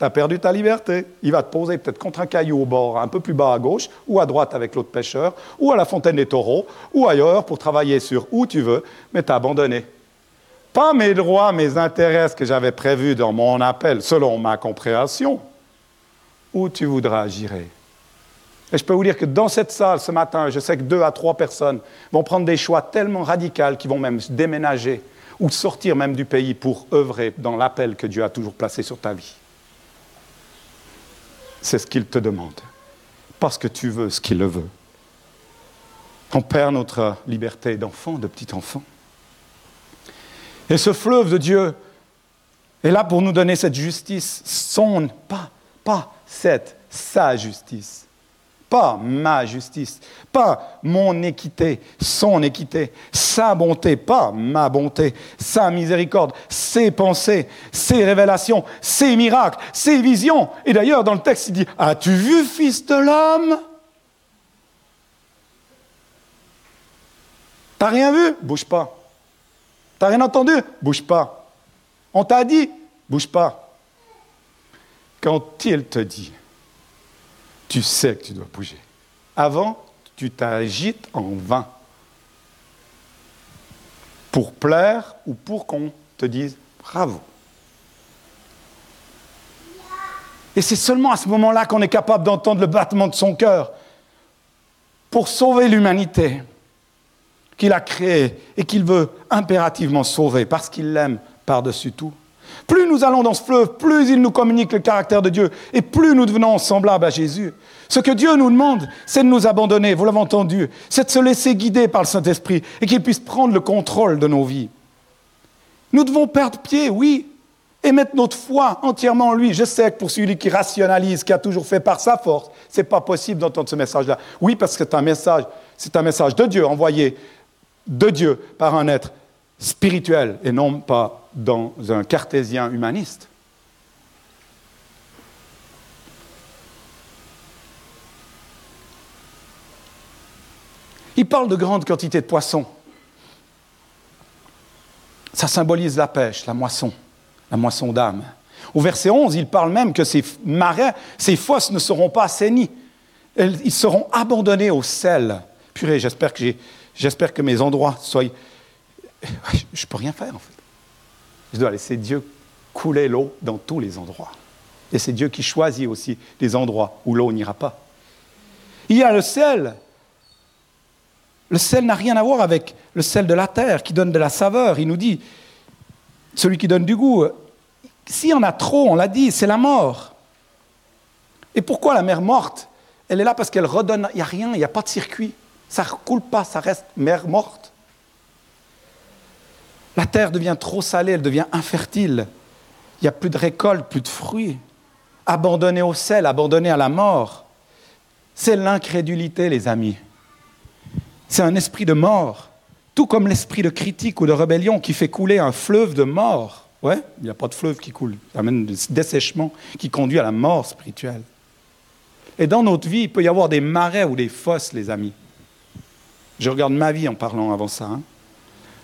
[0.00, 1.04] tu as perdu ta liberté.
[1.22, 3.58] Il va te poser peut-être contre un caillou au bord, un peu plus bas à
[3.58, 7.44] gauche, ou à droite avec l'autre pêcheur, ou à la fontaine des taureaux, ou ailleurs
[7.44, 8.82] pour travailler sur où tu veux,
[9.12, 9.84] mais tu as abandonné.
[10.72, 15.38] Pas mes droits, mes intérêts que j'avais prévus dans mon appel, selon ma compréhension.
[16.54, 17.68] Où tu voudras, j'irai.
[18.72, 21.02] Et je peux vous dire que dans cette salle, ce matin, je sais que deux
[21.02, 25.02] à trois personnes vont prendre des choix tellement radicaux qu'ils vont même déménager
[25.38, 28.98] ou sortir même du pays pour œuvrer dans l'appel que Dieu a toujours placé sur
[28.98, 29.34] ta vie
[31.62, 32.60] c'est ce qu'il te demande,
[33.38, 34.68] parce que tu veux ce qu'il le veut.
[36.32, 38.82] On perd notre liberté d'enfant, de petit enfant.
[40.68, 41.74] Et ce fleuve de Dieu
[42.84, 45.50] est là pour nous donner cette justice, son, pas,
[45.82, 48.06] pas cette, sa justice.
[48.70, 49.98] Pas ma justice,
[50.30, 58.04] pas mon équité, son équité, sa bonté, pas ma bonté, sa miséricorde, ses pensées, ses
[58.04, 60.48] révélations, ses miracles, ses visions.
[60.64, 63.58] Et d'ailleurs, dans le texte, il dit, as-tu vu, fils de l'homme?
[67.76, 68.36] T'as rien vu?
[68.40, 68.96] Bouge pas.
[69.98, 70.52] T'as rien entendu?
[70.80, 71.50] Bouge pas.
[72.14, 72.70] On t'a dit?
[73.08, 73.68] Bouge pas.
[75.20, 76.32] Quand il te dit,
[77.70, 78.78] tu sais que tu dois bouger.
[79.36, 79.82] Avant,
[80.16, 81.66] tu t'agites en vain
[84.32, 87.20] pour plaire ou pour qu'on te dise bravo.
[90.56, 93.70] Et c'est seulement à ce moment-là qu'on est capable d'entendre le battement de son cœur
[95.08, 96.42] pour sauver l'humanité
[97.56, 102.12] qu'il a créée et qu'il veut impérativement sauver parce qu'il l'aime par-dessus tout.
[102.70, 105.82] Plus nous allons dans ce fleuve, plus il nous communique le caractère de Dieu et
[105.82, 107.52] plus nous devenons semblables à Jésus.
[107.88, 111.18] Ce que Dieu nous demande, c'est de nous abandonner, vous l'avez entendu, c'est de se
[111.18, 114.68] laisser guider par le Saint-Esprit et qu'il puisse prendre le contrôle de nos vies.
[115.92, 117.26] Nous devons perdre pied, oui,
[117.82, 119.52] et mettre notre foi entièrement en lui.
[119.52, 122.82] Je sais que pour celui qui rationalise, qui a toujours fait par sa force, ce
[122.82, 124.16] n'est pas possible d'entendre ce message-là.
[124.40, 125.42] Oui, parce que c'est un message,
[125.76, 127.16] c'est un message de Dieu envoyé
[127.88, 129.10] de Dieu par un être
[129.60, 133.28] spirituel et non pas dans un cartésien humaniste.
[141.16, 142.64] Il parle de grandes quantités de poissons.
[145.34, 146.92] Ça symbolise la pêche, la moisson,
[147.50, 148.24] la moisson d'âme.
[148.74, 152.70] Au verset 11, il parle même que ces marais, ces fosses ne seront pas assainis.
[153.36, 155.42] Ils seront abandonnés au sel.
[155.74, 156.32] Purée, j'espère
[157.34, 158.24] que mes endroits soient...
[159.72, 160.54] Je ne peux rien faire, en fait.
[161.52, 162.24] Je dois laisser Dieu
[162.72, 164.32] couler l'eau dans tous les endroits.
[164.92, 167.78] Et c'est Dieu qui choisit aussi les endroits où l'eau n'ira pas.
[168.88, 169.74] Il y a le sel.
[171.48, 174.18] Le sel n'a rien à voir avec le sel de la terre qui donne de
[174.18, 174.78] la saveur.
[174.78, 175.20] Il nous dit,
[176.34, 177.26] celui qui donne du goût,
[178.06, 180.14] s'il y en a trop, on l'a dit, c'est la mort.
[181.54, 182.68] Et pourquoi la mer morte?
[183.08, 184.88] Elle est là parce qu'elle redonne, il n'y a rien, il n'y a pas de
[184.88, 185.32] circuit.
[185.68, 187.69] Ça ne coule pas, ça reste mer morte.
[189.96, 192.26] La terre devient trop salée, elle devient infertile.
[193.00, 194.58] Il n'y a plus de récolte, plus de fruits.
[195.26, 197.46] Abandonnée au sel, abandonnée à la mort.
[198.34, 199.96] C'est l'incrédulité, les amis.
[201.28, 202.50] C'est un esprit de mort,
[202.94, 206.68] tout comme l'esprit de critique ou de rébellion qui fait couler un fleuve de mort.
[206.82, 208.16] Ouais, il n'y a pas de fleuve qui coule.
[208.32, 211.22] Ça amène des dessèchement qui conduit à la mort spirituelle.
[212.38, 215.12] Et dans notre vie, il peut y avoir des marais ou des fosses, les amis.
[216.38, 217.84] Je regarde ma vie en parlant avant ça.
[217.84, 218.00] Hein.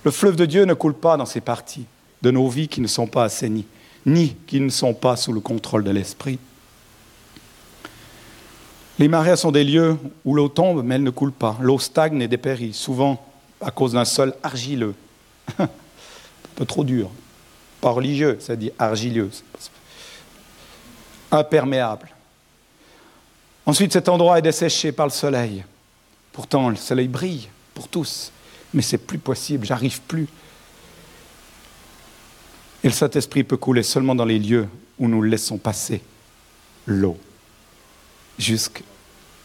[0.07, 1.85] Le fleuve de Dieu ne coule pas dans ces parties
[2.23, 3.67] de nos vies qui ne sont pas assainies,
[4.07, 6.39] ni qui ne sont pas sous le contrôle de l'esprit.
[9.01, 11.57] Les marais sont des lieux où l'eau tombe, mais elle ne coule pas.
[11.61, 13.21] L'eau stagne et dépérit, souvent
[13.61, 14.95] à cause d'un sol argileux.
[15.59, 15.69] Un
[16.55, 17.11] peu trop dur
[17.81, 19.33] pas religieux, ça dit argileux,
[21.33, 22.11] imperméable.
[23.67, 25.65] Ensuite, cet endroit est desséché par le soleil.
[26.33, 28.31] Pourtant, le soleil brille pour tous,
[28.77, 30.29] mais c'est plus possible, j'arrive plus.
[32.85, 36.03] Et le Saint-Esprit peut couler seulement dans les lieux où nous laissons passer
[36.85, 37.17] l'eau,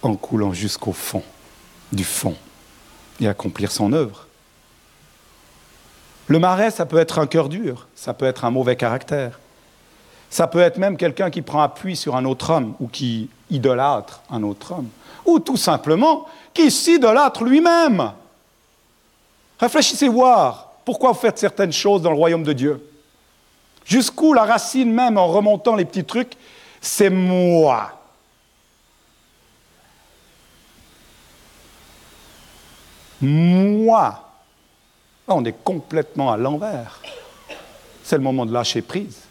[0.03, 1.23] en coulant jusqu'au fond
[1.93, 2.35] du fond
[3.21, 4.27] et accomplir son œuvre.
[6.27, 9.39] Le marais, ça peut être un cœur dur, ça peut être un mauvais caractère.
[10.29, 14.23] Ça peut être même quelqu'un qui prend appui sur un autre homme ou qui idolâtre
[14.29, 14.89] un autre homme.
[15.25, 18.11] Ou tout simplement qui s'idolâtre lui-même.
[19.61, 22.85] Réfléchissez voir pourquoi vous faites certaines choses dans le royaume de Dieu.
[23.85, 26.33] Jusqu'où la racine même, en remontant les petits trucs,
[26.81, 27.97] c'est moi.
[33.21, 34.31] Moi
[35.27, 37.01] on est complètement à l'envers.
[38.03, 39.21] C'est le moment de lâcher prise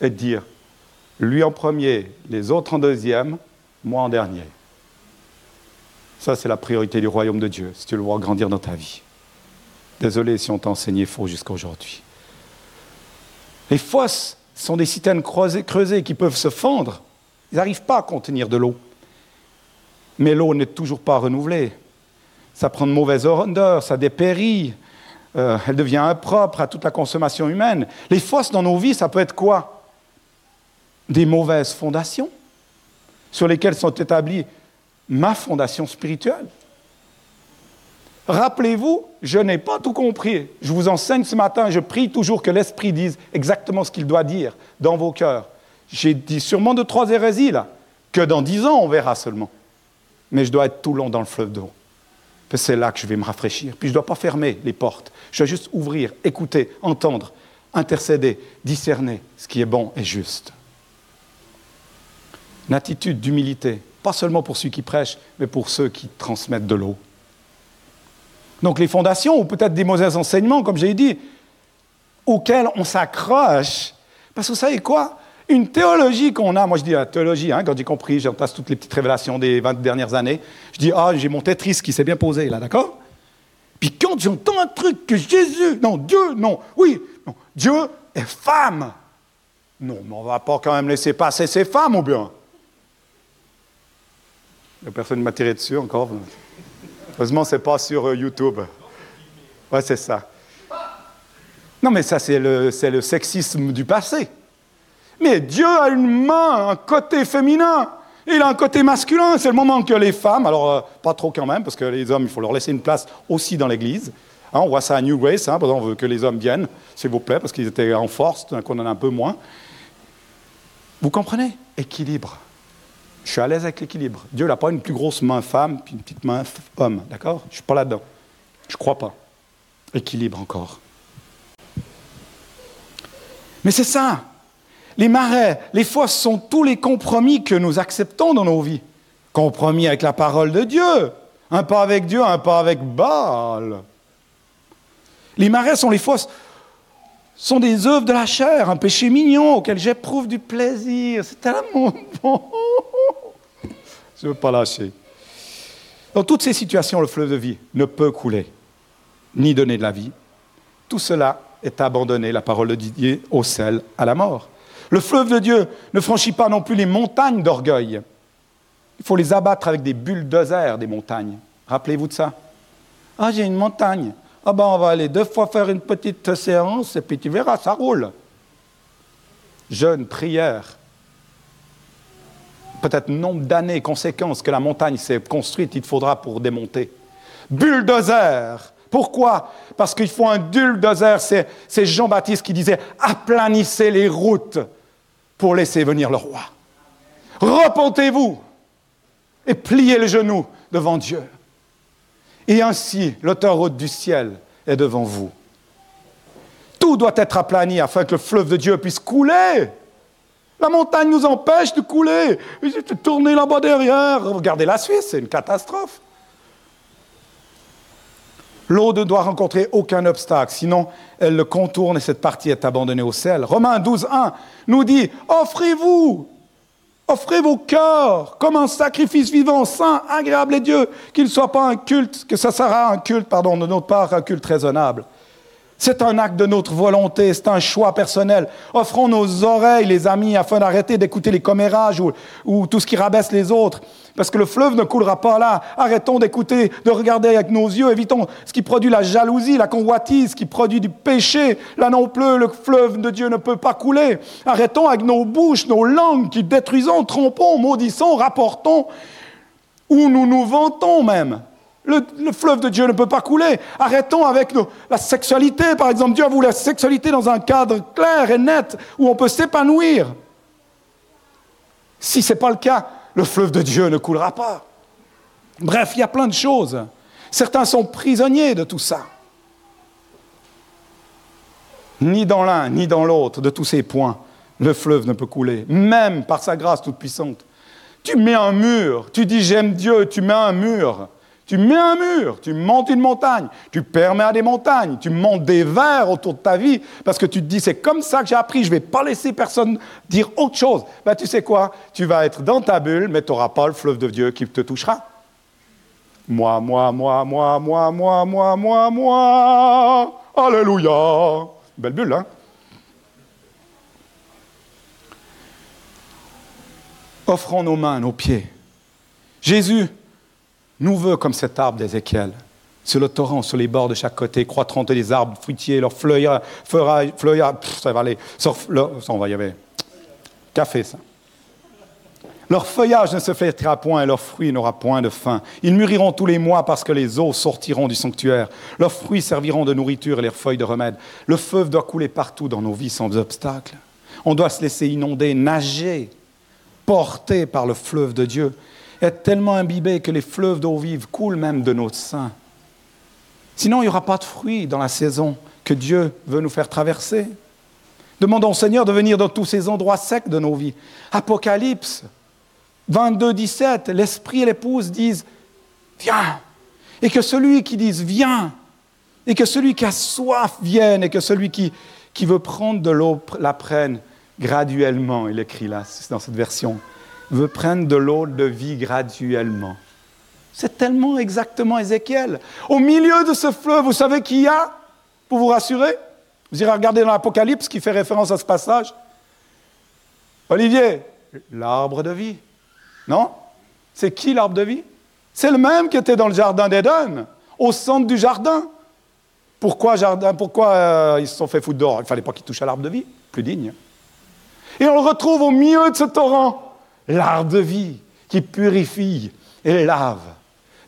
[0.00, 0.42] et de dire,
[1.18, 3.38] lui en premier, les autres en deuxième,
[3.84, 4.44] moi en dernier.
[6.18, 8.74] Ça, c'est la priorité du royaume de Dieu, si tu le vois grandir dans ta
[8.74, 9.02] vie.
[10.02, 12.02] Désolé si on t'a enseigné faux jusqu'à aujourd'hui.
[13.70, 17.02] Les fosses sont des citernes creusées qui peuvent se fendre.
[17.52, 18.76] Ils n'arrivent pas à contenir de l'eau.
[20.18, 21.72] Mais l'eau n'est toujours pas renouvelée.
[22.52, 24.74] Ça prend de mauvaises odeurs, ça dépérit,
[25.36, 27.86] euh, elle devient impropre à toute la consommation humaine.
[28.10, 29.84] Les fosses dans nos vies, ça peut être quoi?
[31.08, 32.28] Des mauvaises fondations
[33.30, 34.44] sur lesquelles sont établies
[35.08, 36.46] ma fondation spirituelle.
[38.28, 40.46] Rappelez-vous, je n'ai pas tout compris.
[40.60, 44.24] Je vous enseigne ce matin, je prie toujours que l'Esprit dise exactement ce qu'il doit
[44.24, 45.48] dire dans vos cœurs.
[45.90, 47.68] J'ai dit sûrement de trois hérésies là,
[48.12, 49.50] que dans dix ans on verra seulement.
[50.30, 51.70] Mais je dois être tout long dans le fleuve d'eau
[52.56, 53.74] c'est là que je vais me rafraîchir.
[53.78, 55.12] Puis je ne dois pas fermer les portes.
[55.30, 57.32] Je dois juste ouvrir, écouter, entendre,
[57.74, 60.52] intercéder, discerner ce qui est bon et juste.
[62.68, 66.74] Une attitude d'humilité, pas seulement pour ceux qui prêchent, mais pour ceux qui transmettent de
[66.74, 66.96] l'eau.
[68.62, 71.18] Donc les fondations, ou peut-être des mauvais enseignements, comme j'ai dit,
[72.26, 73.94] auxquels on s'accroche.
[74.34, 75.18] Parce que vous savez quoi?
[75.48, 78.70] Une théologie qu'on a, moi je dis la théologie, hein, quand j'ai compris, j'entasse toutes
[78.70, 80.40] les petites révélations des 20 dernières années,
[80.72, 82.98] je dis, ah, j'ai mon Tetris qui s'est bien posé là, d'accord?
[83.80, 87.72] Puis quand j'entends un truc que Jésus, non, Dieu, non, oui, non, Dieu
[88.14, 88.92] est femme.
[89.80, 92.30] Non, mais on ne va pas quand même laisser passer ces femmes ou bien?
[94.94, 96.10] Personne ne m'a tiré dessus encore.
[97.18, 98.60] Heureusement, ce n'est pas sur euh, YouTube.
[99.70, 100.28] Ouais, c'est ça.
[101.82, 104.28] Non, mais ça, c'est le, le sexisme du passé.
[105.20, 107.90] Mais Dieu a une main, un côté féminin.
[108.26, 109.36] Il a un côté masculin.
[109.36, 112.10] C'est le moment que les femmes, alors euh, pas trop quand même, parce que les
[112.10, 114.12] hommes, il faut leur laisser une place aussi dans l'Église.
[114.52, 117.10] Hein, on voit ça à New Grace, hein, on veut que les hommes viennent, s'il
[117.10, 119.36] vous plaît, parce qu'ils étaient en force, qu'on en a un peu moins.
[121.00, 121.56] Vous comprenez?
[121.76, 122.38] Équilibre.
[123.24, 124.24] Je suis à l'aise avec l'équilibre.
[124.32, 126.42] Dieu n'a pas une plus grosse main femme, puis une petite main
[126.76, 127.42] homme, d'accord?
[127.44, 128.02] Je ne suis pas là-dedans.
[128.68, 129.14] Je ne crois pas.
[129.94, 130.80] Équilibre encore.
[133.64, 134.22] Mais c'est ça.
[134.96, 138.80] Les marais, les fosses sont tous les compromis que nous acceptons dans nos vies.
[139.32, 141.12] Compromis avec la parole de Dieu.
[141.50, 143.82] Un pas avec Dieu, un pas avec Baal.
[145.36, 146.28] Les marais sont les fosses,
[147.36, 151.24] sont des œuvres de la chair, un péché mignon auquel j'éprouve du plaisir.
[151.24, 151.92] C'est tellement
[152.22, 152.42] bon.
[154.22, 154.92] Je ne veux pas lâcher.
[156.14, 158.46] Dans toutes ces situations, le fleuve de vie ne peut couler,
[159.34, 160.12] ni donner de la vie.
[160.88, 164.48] Tout cela est abandonné, la parole de Dieu, au sel, à la mort.
[164.90, 168.00] Le fleuve de Dieu ne franchit pas non plus les montagnes d'orgueil.
[169.00, 171.38] Il faut les abattre avec des bulldozers des montagnes.
[171.66, 172.32] Rappelez-vous de ça.
[173.18, 174.12] Ah, j'ai une montagne.
[174.46, 177.56] Ah ben, on va aller deux fois faire une petite séance et puis tu verras,
[177.56, 178.12] ça roule.
[179.68, 180.76] Jeûne, prière.
[182.82, 186.90] Peut-être nombre d'années, conséquences que la montagne s'est construite, il faudra pour démonter.
[187.48, 188.72] Bulldozer.
[188.90, 189.52] Pourquoi?
[189.76, 191.18] Parce qu'il faut un bulldozer.
[191.20, 194.58] C'est Jean-Baptiste qui disait aplanissez les routes
[195.38, 196.40] pour laisser venir le roi.
[197.40, 198.38] Repentez-vous
[199.46, 201.22] et pliez le genou devant Dieu.
[202.46, 204.32] Et ainsi, l'autoroute du ciel
[204.66, 205.30] est devant vous.
[206.78, 209.68] Tout doit être aplani afin que le fleuve de Dieu puisse couler.
[210.62, 212.38] La montagne nous empêche de couler.
[213.02, 214.22] Tournez là-bas derrière.
[214.22, 216.00] Regardez la Suisse, c'est une catastrophe.
[218.68, 220.86] L'eau ne doit rencontrer aucun obstacle, sinon
[221.18, 223.44] elle le contourne et cette partie est abandonnée au sel.
[223.44, 224.32] Romains 12, 1
[224.68, 226.28] nous dit Offrez-vous
[227.08, 231.68] Offrez vos cœurs comme un sacrifice vivant, saint, agréable à Dieu, qu'il ne soit pas
[231.68, 235.04] un culte, que ça sera un culte, pardon, de notre part, un culte raisonnable.
[235.84, 238.46] C'est un acte de notre volonté, c'est un choix personnel.
[238.72, 242.12] Offrons nos oreilles, les amis, afin d'arrêter d'écouter les commérages ou,
[242.44, 243.80] ou, tout ce qui rabaisse les autres.
[244.14, 245.60] Parce que le fleuve ne coulera pas là.
[245.76, 247.90] Arrêtons d'écouter, de regarder avec nos yeux.
[247.90, 251.58] Évitons ce qui produit la jalousie, la convoitise, ce qui produit du péché.
[251.76, 254.20] Là non plus, le fleuve de Dieu ne peut pas couler.
[254.46, 258.86] Arrêtons avec nos bouches, nos langues qui détruisons, trompons, maudissons, rapportons,
[259.88, 261.40] ou nous nous vantons même.
[261.84, 262.00] Le,
[262.32, 263.58] fleuve de Dieu ne peut pas couler.
[263.78, 264.54] Arrêtons avec
[264.88, 266.14] la sexualité, par exemple.
[266.14, 270.14] Dieu a voulu la sexualité dans un cadre clair et net où on peut s'épanouir.
[271.98, 274.64] Si ce n'est pas le cas, le fleuve de Dieu ne coulera pas.
[275.58, 276.78] Bref, il y a plein de choses.
[277.30, 279.06] Certains sont prisonniers de tout ça.
[282.00, 284.18] Ni dans l'un, ni dans l'autre, de tous ces points,
[284.58, 287.44] le fleuve ne peut couler, même par sa grâce toute puissante.
[288.02, 291.08] Tu mets un mur, tu dis j'aime Dieu, tu mets un mur.
[291.52, 295.44] Tu mets un mur, tu montes une montagne, tu permets à des montagnes, tu montes
[295.44, 298.28] des verres autour de ta vie parce que tu te dis c'est comme ça que
[298.28, 299.78] j'ai appris, je ne vais pas laisser personne
[300.08, 300.82] dire autre chose.
[301.04, 301.70] Ben, tu sais quoi?
[301.92, 304.46] Tu vas être dans ta bulle, mais tu n'auras pas le fleuve de Dieu qui
[304.46, 305.06] te touchera.
[306.26, 310.22] Moi, moi, moi, moi, moi, moi, moi, moi, moi.
[310.34, 311.48] Alléluia.
[311.76, 312.24] Belle bulle, hein?
[317.26, 318.50] Offrons nos mains, nos pieds.
[319.42, 319.90] Jésus
[320.82, 322.32] nous veut comme cet arbre d'Ézéchiel,
[322.84, 326.40] sur le torrent, sur les bords de chaque côté, croîtront des arbres fruitiers, leurs feuillages,
[326.64, 328.52] feuillages, ça va aller, ça,
[329.08, 329.52] on va y aller.
[330.52, 330.98] Café, ça.
[332.50, 335.40] Leur feuillage ne se flétrira point et leurs fruits n'aura point de fin.
[335.62, 338.48] Ils mûriront tous les mois parce que les eaux sortiront du sanctuaire.
[338.78, 340.96] Leurs fruits serviront de nourriture et leurs feuilles de remède.
[341.26, 343.76] Le feu doit couler partout dans nos vies sans obstacle.
[344.24, 346.10] On doit se laisser inonder, nager,
[346.84, 348.52] porté par le fleuve de Dieu
[349.02, 352.30] est tellement imbibé que les fleuves d'eau vive coulent même de nos seins.
[353.56, 356.68] Sinon, il n'y aura pas de fruits dans la saison que Dieu veut nous faire
[356.68, 357.26] traverser.
[358.20, 360.74] Demandons au Seigneur de venir dans tous ces endroits secs de nos vies.
[361.10, 362.04] Apocalypse
[362.88, 365.24] 22, 17, l'Esprit et l'épouse disent
[365.98, 366.40] Viens.
[367.02, 368.52] Et que celui qui dise Viens,
[369.26, 371.72] et que celui qui a soif vienne, et que celui qui,
[372.14, 374.00] qui veut prendre de l'eau la prenne
[374.38, 375.28] graduellement.
[375.28, 376.78] Il écrit là, dans cette version
[377.32, 379.76] veut prendre de l'eau de vie graduellement.
[380.52, 382.38] C'est tellement exactement Ézéchiel.
[382.68, 384.70] Au milieu de ce fleuve, vous savez qui y a
[385.28, 385.96] Pour vous rassurer?
[386.52, 388.94] Vous irez regarder dans l'Apocalypse qui fait référence à ce passage.
[390.50, 391.00] Olivier,
[391.50, 392.36] l'arbre de vie.
[393.08, 393.30] Non?
[393.94, 394.82] C'est qui l'arbre de vie?
[395.32, 397.26] C'est le même qui était dans le jardin d'Éden,
[397.58, 398.64] au centre du jardin.
[399.58, 402.00] Pourquoi jardin Pourquoi euh, ils se sont fait foutre dehors?
[402.00, 403.72] Il ne fallait pas qu'ils touchent à l'arbre de vie, plus digne.
[404.78, 406.71] Et on le retrouve au milieu de ce torrent
[407.08, 407.96] l'arbre de vie
[408.28, 409.30] qui purifie
[409.64, 410.20] et lave.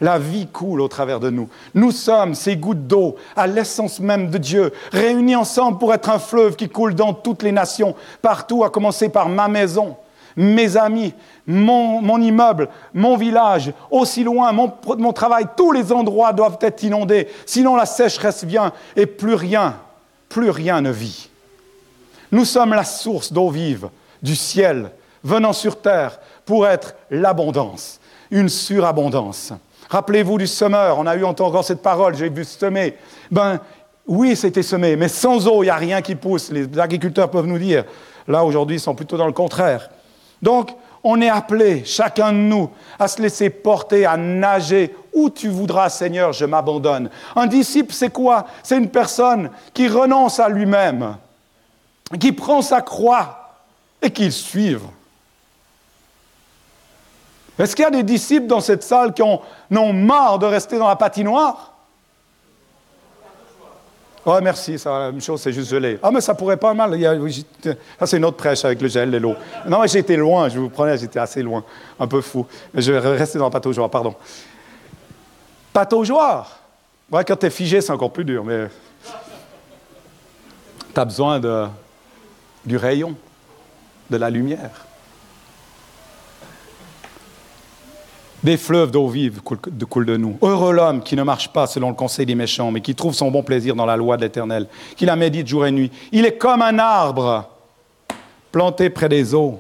[0.00, 1.48] La vie coule au travers de nous.
[1.74, 6.18] Nous sommes ces gouttes d'eau à l'essence même de Dieu, réunis ensemble pour être un
[6.18, 9.96] fleuve qui coule dans toutes les nations, partout, à commencer par ma maison,
[10.36, 11.14] mes amis,
[11.46, 17.28] mon, immeuble, mon village, aussi loin, mon, mon travail, tous les endroits doivent être inondés.
[17.46, 19.76] Sinon la sécheresse vient et plus rien,
[20.28, 21.30] plus rien ne vit.
[22.32, 23.88] Nous sommes la source d'eau vive
[24.22, 24.90] du ciel
[25.24, 27.98] venant sur terre pour être l'abondance,
[28.30, 29.52] une surabondance.
[29.88, 32.96] Rappelez-vous du semeur, on a eu encore cette parole, j'ai vu semer.
[33.30, 33.58] Ben,
[34.06, 36.50] oui, c'était semé, mais sans eau, il n'y a rien qui pousse.
[36.50, 37.84] Les agriculteurs peuvent nous dire.
[38.28, 39.90] Là, aujourd'hui, ils sont plutôt dans le contraire.
[40.42, 40.70] Donc,
[41.02, 44.94] on est appelé, chacun de nous, à se laisser porter, à nager.
[45.12, 47.08] Où tu voudras, Seigneur, je m'abandonne.
[47.36, 48.46] Un disciple, c'est quoi?
[48.62, 51.16] C'est une personne qui renonce à lui-même,
[52.18, 53.54] qui prend sa croix
[54.02, 54.82] et qui le suive.
[57.58, 59.40] Est-ce qu'il y a des disciples dans cette salle qui ont,
[59.74, 61.74] ont marre de rester dans la patinoire?
[64.26, 65.98] Oh, merci, ça, la même chose, c'est juste gelé.
[66.02, 66.98] Ah, mais ça pourrait pas mal.
[67.98, 69.34] ça, c'est une autre prêche avec le gel et l'eau.
[69.66, 71.62] Non, mais j'étais loin, je vous prenais, j'étais assez loin.
[72.00, 72.46] Un peu fou.
[72.72, 74.14] Mais je vais rester dans le pataugeoire, pardon.
[75.72, 76.60] Pataugeoire
[77.12, 78.68] Ouais, quand tu es figé, c'est encore plus dur, mais.
[80.94, 81.40] Tu as besoin
[82.64, 83.14] du rayon,
[84.08, 84.86] de la lumière.
[88.44, 90.36] Des fleuves d'eau vive coulent de nous.
[90.42, 93.30] Heureux l'homme qui ne marche pas selon le conseil des méchants, mais qui trouve son
[93.30, 94.66] bon plaisir dans la loi de l'Éternel,
[94.96, 95.90] qui la médite jour et nuit.
[96.12, 97.48] Il est comme un arbre
[98.52, 99.58] planté près des eaux.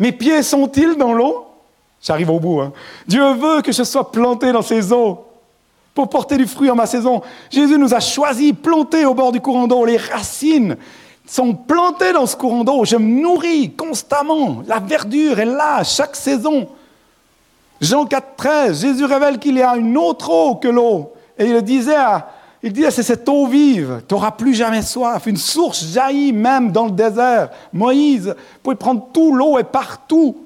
[0.00, 1.46] Mes pieds sont-ils dans l'eau?
[2.02, 2.60] J'arrive au bout.
[2.60, 2.72] Hein.
[3.06, 5.24] Dieu veut que je sois planté dans ces eaux
[5.94, 7.22] pour porter du fruit en ma saison.
[7.48, 9.84] Jésus nous a choisis, plantés au bord du courant d'eau.
[9.84, 10.76] Les racines
[11.24, 12.84] sont plantées dans ce courant d'eau.
[12.84, 14.64] Je me nourris constamment.
[14.66, 16.66] La verdure est là chaque saison.
[17.80, 21.12] Jean 4, 13, Jésus révèle qu'il y a une autre eau que l'eau.
[21.38, 21.96] Et il disait,
[22.62, 25.26] il disait, c'est cette eau vive, tu n'auras plus jamais soif.
[25.26, 27.50] Une source jaillit même dans le désert.
[27.72, 30.45] Moïse pouvait prendre tout, l'eau est partout.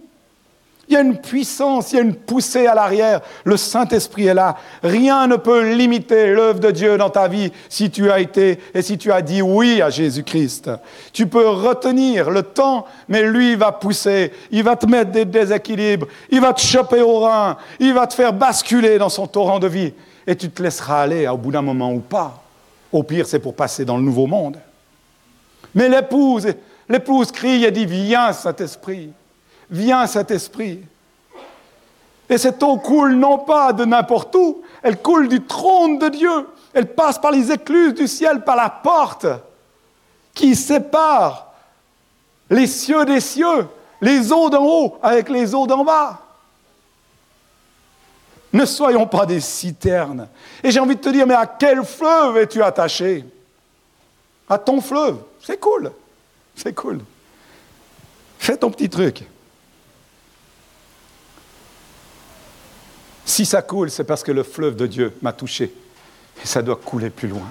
[0.91, 3.21] Il y a une puissance, il y a une poussée à l'arrière.
[3.45, 4.57] Le Saint-Esprit est là.
[4.83, 8.83] Rien ne peut limiter l'œuvre de Dieu dans ta vie si tu as été et
[8.83, 10.69] si tu as dit oui à Jésus-Christ.
[11.13, 14.33] Tu peux retenir le temps, mais lui va pousser.
[14.51, 16.09] Il va te mettre des déséquilibres.
[16.29, 17.57] Il va te choper au rein.
[17.79, 19.93] Il va te faire basculer dans son torrent de vie.
[20.27, 22.43] Et tu te laisseras aller au bout d'un moment ou pas.
[22.91, 24.59] Au pire, c'est pour passer dans le nouveau monde.
[25.73, 26.49] Mais l'épouse,
[26.89, 29.13] l'épouse crie et dit, viens, Saint-Esprit.
[29.71, 30.81] Viens, Saint-Esprit.
[32.29, 36.49] Et cette eau coule non pas de n'importe où, elle coule du trône de Dieu.
[36.73, 39.27] Elle passe par les écluses du ciel, par la porte
[40.35, 41.53] qui sépare
[42.49, 43.67] les cieux des cieux,
[44.01, 46.21] les eaux d'en haut avec les eaux d'en bas.
[48.53, 50.29] Ne soyons pas des citernes.
[50.63, 53.25] Et j'ai envie de te dire, mais à quel fleuve es-tu attaché?
[54.49, 55.19] À ton fleuve.
[55.41, 55.93] C'est cool.
[56.57, 57.01] C'est cool.
[58.39, 59.25] Fais ton petit truc.
[63.31, 65.73] Si ça coule, c'est parce que le fleuve de Dieu m'a touché.
[66.43, 67.47] Et ça doit couler plus loin.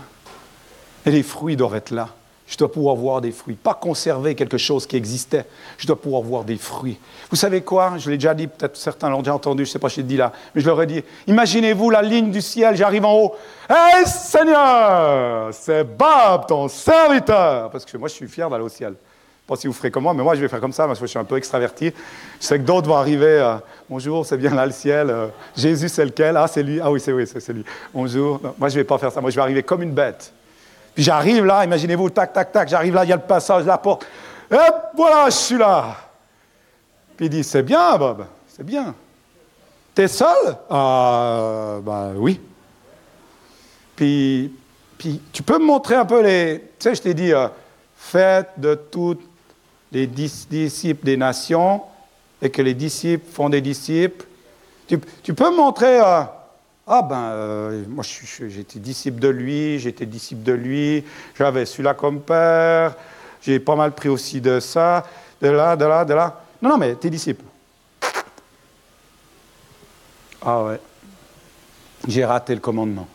[1.06, 2.10] Et les fruits doivent être là.
[2.48, 3.56] Je dois pouvoir voir des fruits.
[3.56, 5.46] Pas conserver quelque chose qui existait.
[5.78, 7.00] Je dois pouvoir voir des fruits.
[7.30, 7.94] Vous savez quoi?
[7.98, 10.02] Je l'ai déjà dit, peut-être certains l'ont déjà entendu, je ne sais pas si je
[10.02, 11.02] l'ai dit là, mais je leur ai dit.
[11.28, 13.36] Imaginez-vous la ligne du ciel, j'arrive en haut.
[13.70, 17.70] Hé Seigneur, c'est Bob, ton serviteur.
[17.70, 18.96] Parce que moi, je suis fier d'aller au ciel
[19.50, 21.06] pas si vous ferez comme moi, mais moi, je vais faire comme ça, parce que
[21.08, 21.92] je suis un peu extraverti.
[22.40, 23.40] Je sais que d'autres vont arriver.
[23.40, 23.56] Euh,
[23.90, 25.10] Bonjour, c'est bien là le ciel.
[25.10, 25.28] Euh,
[25.58, 26.80] Jésus, c'est lequel Ah, c'est lui.
[26.80, 27.66] Ah oui, c'est oui, c'est lui.
[27.92, 28.40] Bonjour.
[28.60, 29.20] moi, je vais pas faire ça.
[29.20, 30.32] Moi, je vais arriver comme une bête.
[30.94, 32.70] Puis j'arrive là, imaginez-vous, tac, tac, tac.
[32.70, 34.06] J'arrive là, il y a le passage, la porte.
[34.52, 35.96] Hop, voilà, je suis là.
[37.18, 38.94] Puis il dit C'est bien, Bob, c'est bien.
[39.96, 42.40] T'es seul Ah, ben oui.
[43.96, 44.54] Puis,
[45.00, 46.60] puis, tu peux me montrer un peu les.
[46.78, 47.48] Tu sais, je t'ai dit, euh,
[47.98, 49.29] faites de toutes
[49.92, 51.82] les disciples des nations
[52.42, 54.26] et que les disciples font des disciples.
[54.88, 56.24] Tu, peux me montrer, euh,
[56.88, 61.04] ah ben, euh, moi j'étais disciple de lui, j'étais disciple de lui,
[61.38, 62.96] j'avais celui-là comme père,
[63.42, 65.06] j'ai pas mal pris aussi de ça,
[65.42, 66.42] de là, de là, de là.
[66.62, 67.44] Non, non, mais tes disciples.
[70.42, 70.80] Ah ouais,
[72.08, 73.08] j'ai raté le commandement.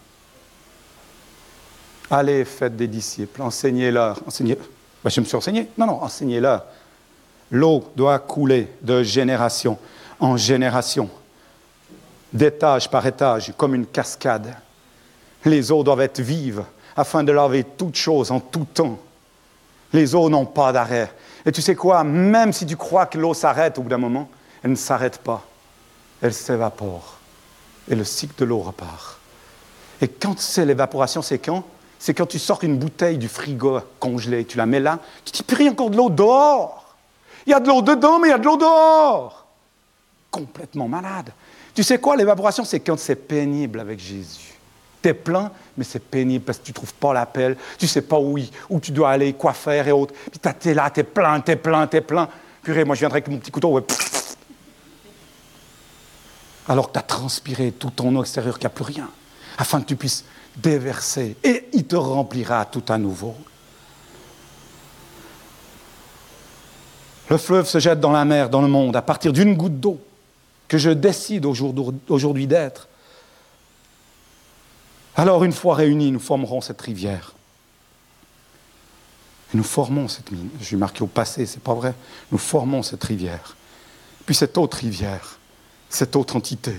[2.11, 4.67] Allez, faites des disciples, enseignez-leur, enseignez leur
[5.05, 5.69] ben, je me suis enseigné.
[5.77, 6.65] Non, non, enseignez-leur.
[7.51, 9.79] L'eau doit couler de génération
[10.19, 11.11] en génération,
[12.33, 14.57] d'étage par étage, comme une cascade.
[15.45, 16.65] Les eaux doivent être vives
[16.97, 18.99] afin de laver toutes choses en tout temps.
[19.93, 21.13] Les eaux n'ont pas d'arrêt.
[21.45, 24.31] Et tu sais quoi, même si tu crois que l'eau s'arrête au bout d'un moment,
[24.63, 25.45] elle ne s'arrête pas.
[26.23, 27.19] Elle s'évapore.
[27.89, 29.19] Et le cycle de l'eau repart.
[30.01, 31.65] Et quand c'est l'évaporation, c'est quand
[31.99, 35.43] c'est quand tu sors une bouteille du frigo congelée, tu la mets là, tu dis,
[35.43, 36.95] puis encore de l'eau dehors.
[37.47, 39.47] Il y a de l'eau dedans, mais il y a de l'eau dehors.
[40.31, 41.31] Complètement malade.
[41.75, 44.55] Tu sais quoi, l'évaporation, c'est quand c'est pénible avec Jésus.
[45.03, 47.89] Tu es plein, mais c'est pénible parce que tu ne trouves pas l'appel, tu ne
[47.91, 48.39] sais pas où,
[48.71, 50.15] où tu dois aller, quoi faire et autres.
[50.31, 52.29] Puis tu es là, tu es plein, tu es plein, tu es plein.
[52.63, 53.85] Purée, moi je viendrai avec mon petit couteau.
[56.69, 59.11] alors que tu as transpiré tout ton eau extérieure, qu'il n'y a plus rien,
[59.59, 60.25] afin que tu puisses
[60.57, 63.35] déverser, et il te remplira tout à nouveau.
[67.31, 69.99] Le fleuve se jette dans la mer, dans le monde, à partir d'une goutte d'eau
[70.69, 72.89] que je décide aujourd'hui d'être.
[75.17, 77.35] Alors, une fois réunis, nous formerons cette rivière.
[79.53, 80.51] Et nous formons cette mine.
[80.61, 81.95] Je suis marqué au passé, c'est pas vrai.
[82.33, 83.57] Nous formons cette rivière.
[84.27, 85.39] Puis cette autre rivière,
[85.89, 86.75] cette autre entité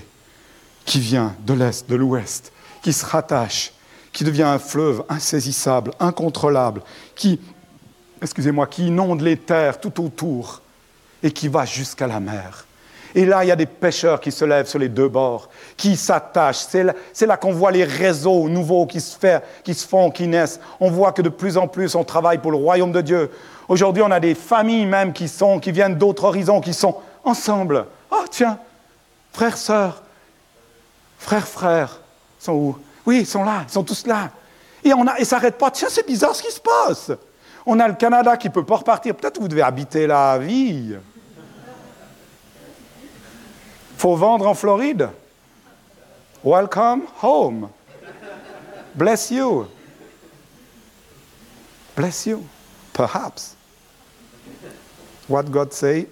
[0.84, 2.52] qui vient de l'Est, de l'Ouest,
[2.82, 3.72] qui se rattache,
[4.12, 6.82] qui devient un fleuve insaisissable, incontrôlable,
[7.14, 7.40] qui,
[8.22, 10.62] excusez-moi, qui inonde les terres tout autour
[11.22, 12.66] et qui va jusqu'à la mer.
[13.14, 15.96] Et là, il y a des pêcheurs qui se lèvent sur les deux bords, qui
[15.96, 16.66] s'attachent.
[17.12, 19.16] C'est là, qu'on voit les réseaux nouveaux qui se,
[19.64, 20.60] qui se font, qui naissent.
[20.80, 23.30] On voit que de plus en plus, on travaille pour le royaume de Dieu.
[23.68, 27.86] Aujourd'hui, on a des familles même qui, sont, qui viennent d'autres horizons, qui sont ensemble.
[28.10, 28.58] Oh, tiens,
[29.32, 30.02] frères, sœurs,
[31.18, 32.00] frères, frères,
[32.38, 32.78] sont où?
[33.06, 34.30] Oui, ils sont là, ils sont tous là.
[34.82, 35.70] Et, on ça n'arrête pas.
[35.70, 37.12] Tiens, c'est bizarre ce qui se passe.
[37.64, 39.14] On a le Canada qui ne peut pas repartir.
[39.14, 40.94] Peut-être que vous devez habiter la vie
[43.96, 45.08] faut vendre en Floride.
[46.44, 47.70] Welcome home.
[48.94, 49.66] Bless you.
[51.96, 52.46] Bless you.
[52.92, 53.56] Perhaps.
[55.28, 56.08] What God say?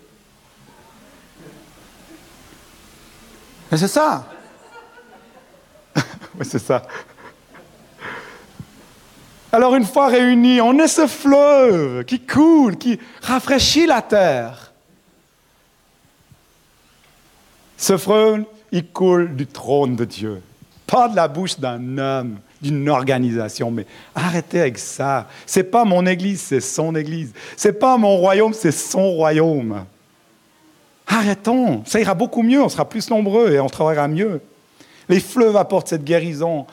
[3.70, 4.26] Mais c'est ça.
[6.38, 6.82] Mais c'est ça.
[9.52, 14.72] Alors une fois réunis, on est ce fleuve qui coule, qui rafraîchit la terre.
[17.76, 20.42] Ce fleuve, il coule du trône de Dieu,
[20.86, 23.70] pas de la bouche d'un homme, d'une organisation.
[23.70, 25.28] Mais arrêtez avec ça.
[25.46, 27.32] C'est pas mon église, c'est son église.
[27.56, 29.84] C'est pas mon royaume, c'est son royaume.
[31.06, 34.40] Arrêtons, ça ira beaucoup mieux, on sera plus nombreux et on travaillera mieux.
[35.08, 36.66] Les fleuves apportent cette guérison.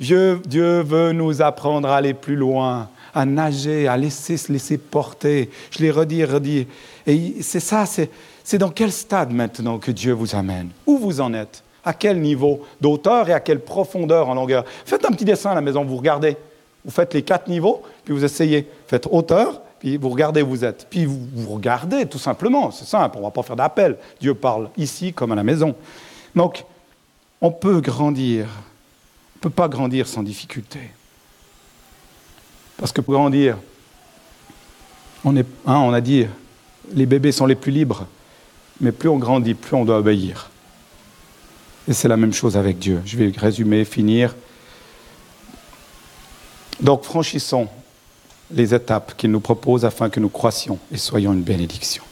[0.00, 5.50] Dieu, veut nous apprendre à aller plus loin, à nager, à laisser se laisser porter.
[5.70, 6.66] Je l'ai redit, redit.
[7.06, 8.10] Et c'est ça, c'est
[8.46, 10.68] c'est dans quel stade maintenant que Dieu vous amène?
[10.86, 11.64] Où vous en êtes?
[11.82, 14.64] À quel niveau d'auteur et à quelle profondeur en longueur?
[14.84, 16.36] Faites un petit dessin à la maison, vous regardez.
[16.84, 18.68] Vous faites les quatre niveaux, puis vous essayez.
[18.86, 20.86] Faites hauteur, puis vous regardez où vous êtes.
[20.90, 22.70] Puis vous, vous regardez, tout simplement.
[22.70, 23.96] C'est simple, on ne va pas faire d'appel.
[24.20, 25.74] Dieu parle ici comme à la maison.
[26.36, 26.66] Donc,
[27.44, 28.46] on peut grandir.
[28.46, 30.80] On ne peut pas grandir sans difficulté.
[32.78, 33.58] Parce que pour grandir,
[35.24, 36.26] on, hein, on a dit,
[36.92, 38.06] les bébés sont les plus libres
[38.80, 40.50] mais plus on grandit, plus on doit obéir.
[41.86, 43.02] Et c'est la même chose avec Dieu.
[43.04, 44.34] Je vais résumer, finir.
[46.80, 47.68] Donc franchissons
[48.50, 52.02] les étapes qu'il nous propose afin que nous croissions et soyons une bénédiction.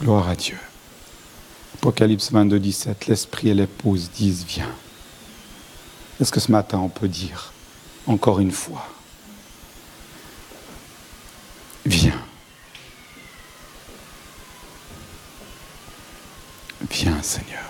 [0.00, 0.58] Gloire à Dieu.
[1.74, 4.72] Apocalypse 22, 17, l'Esprit et l'épouse disent Viens.
[6.20, 7.52] Est-ce que ce matin on peut dire
[8.06, 8.88] encore une fois
[11.84, 12.20] Viens.
[16.90, 17.67] Viens Seigneur.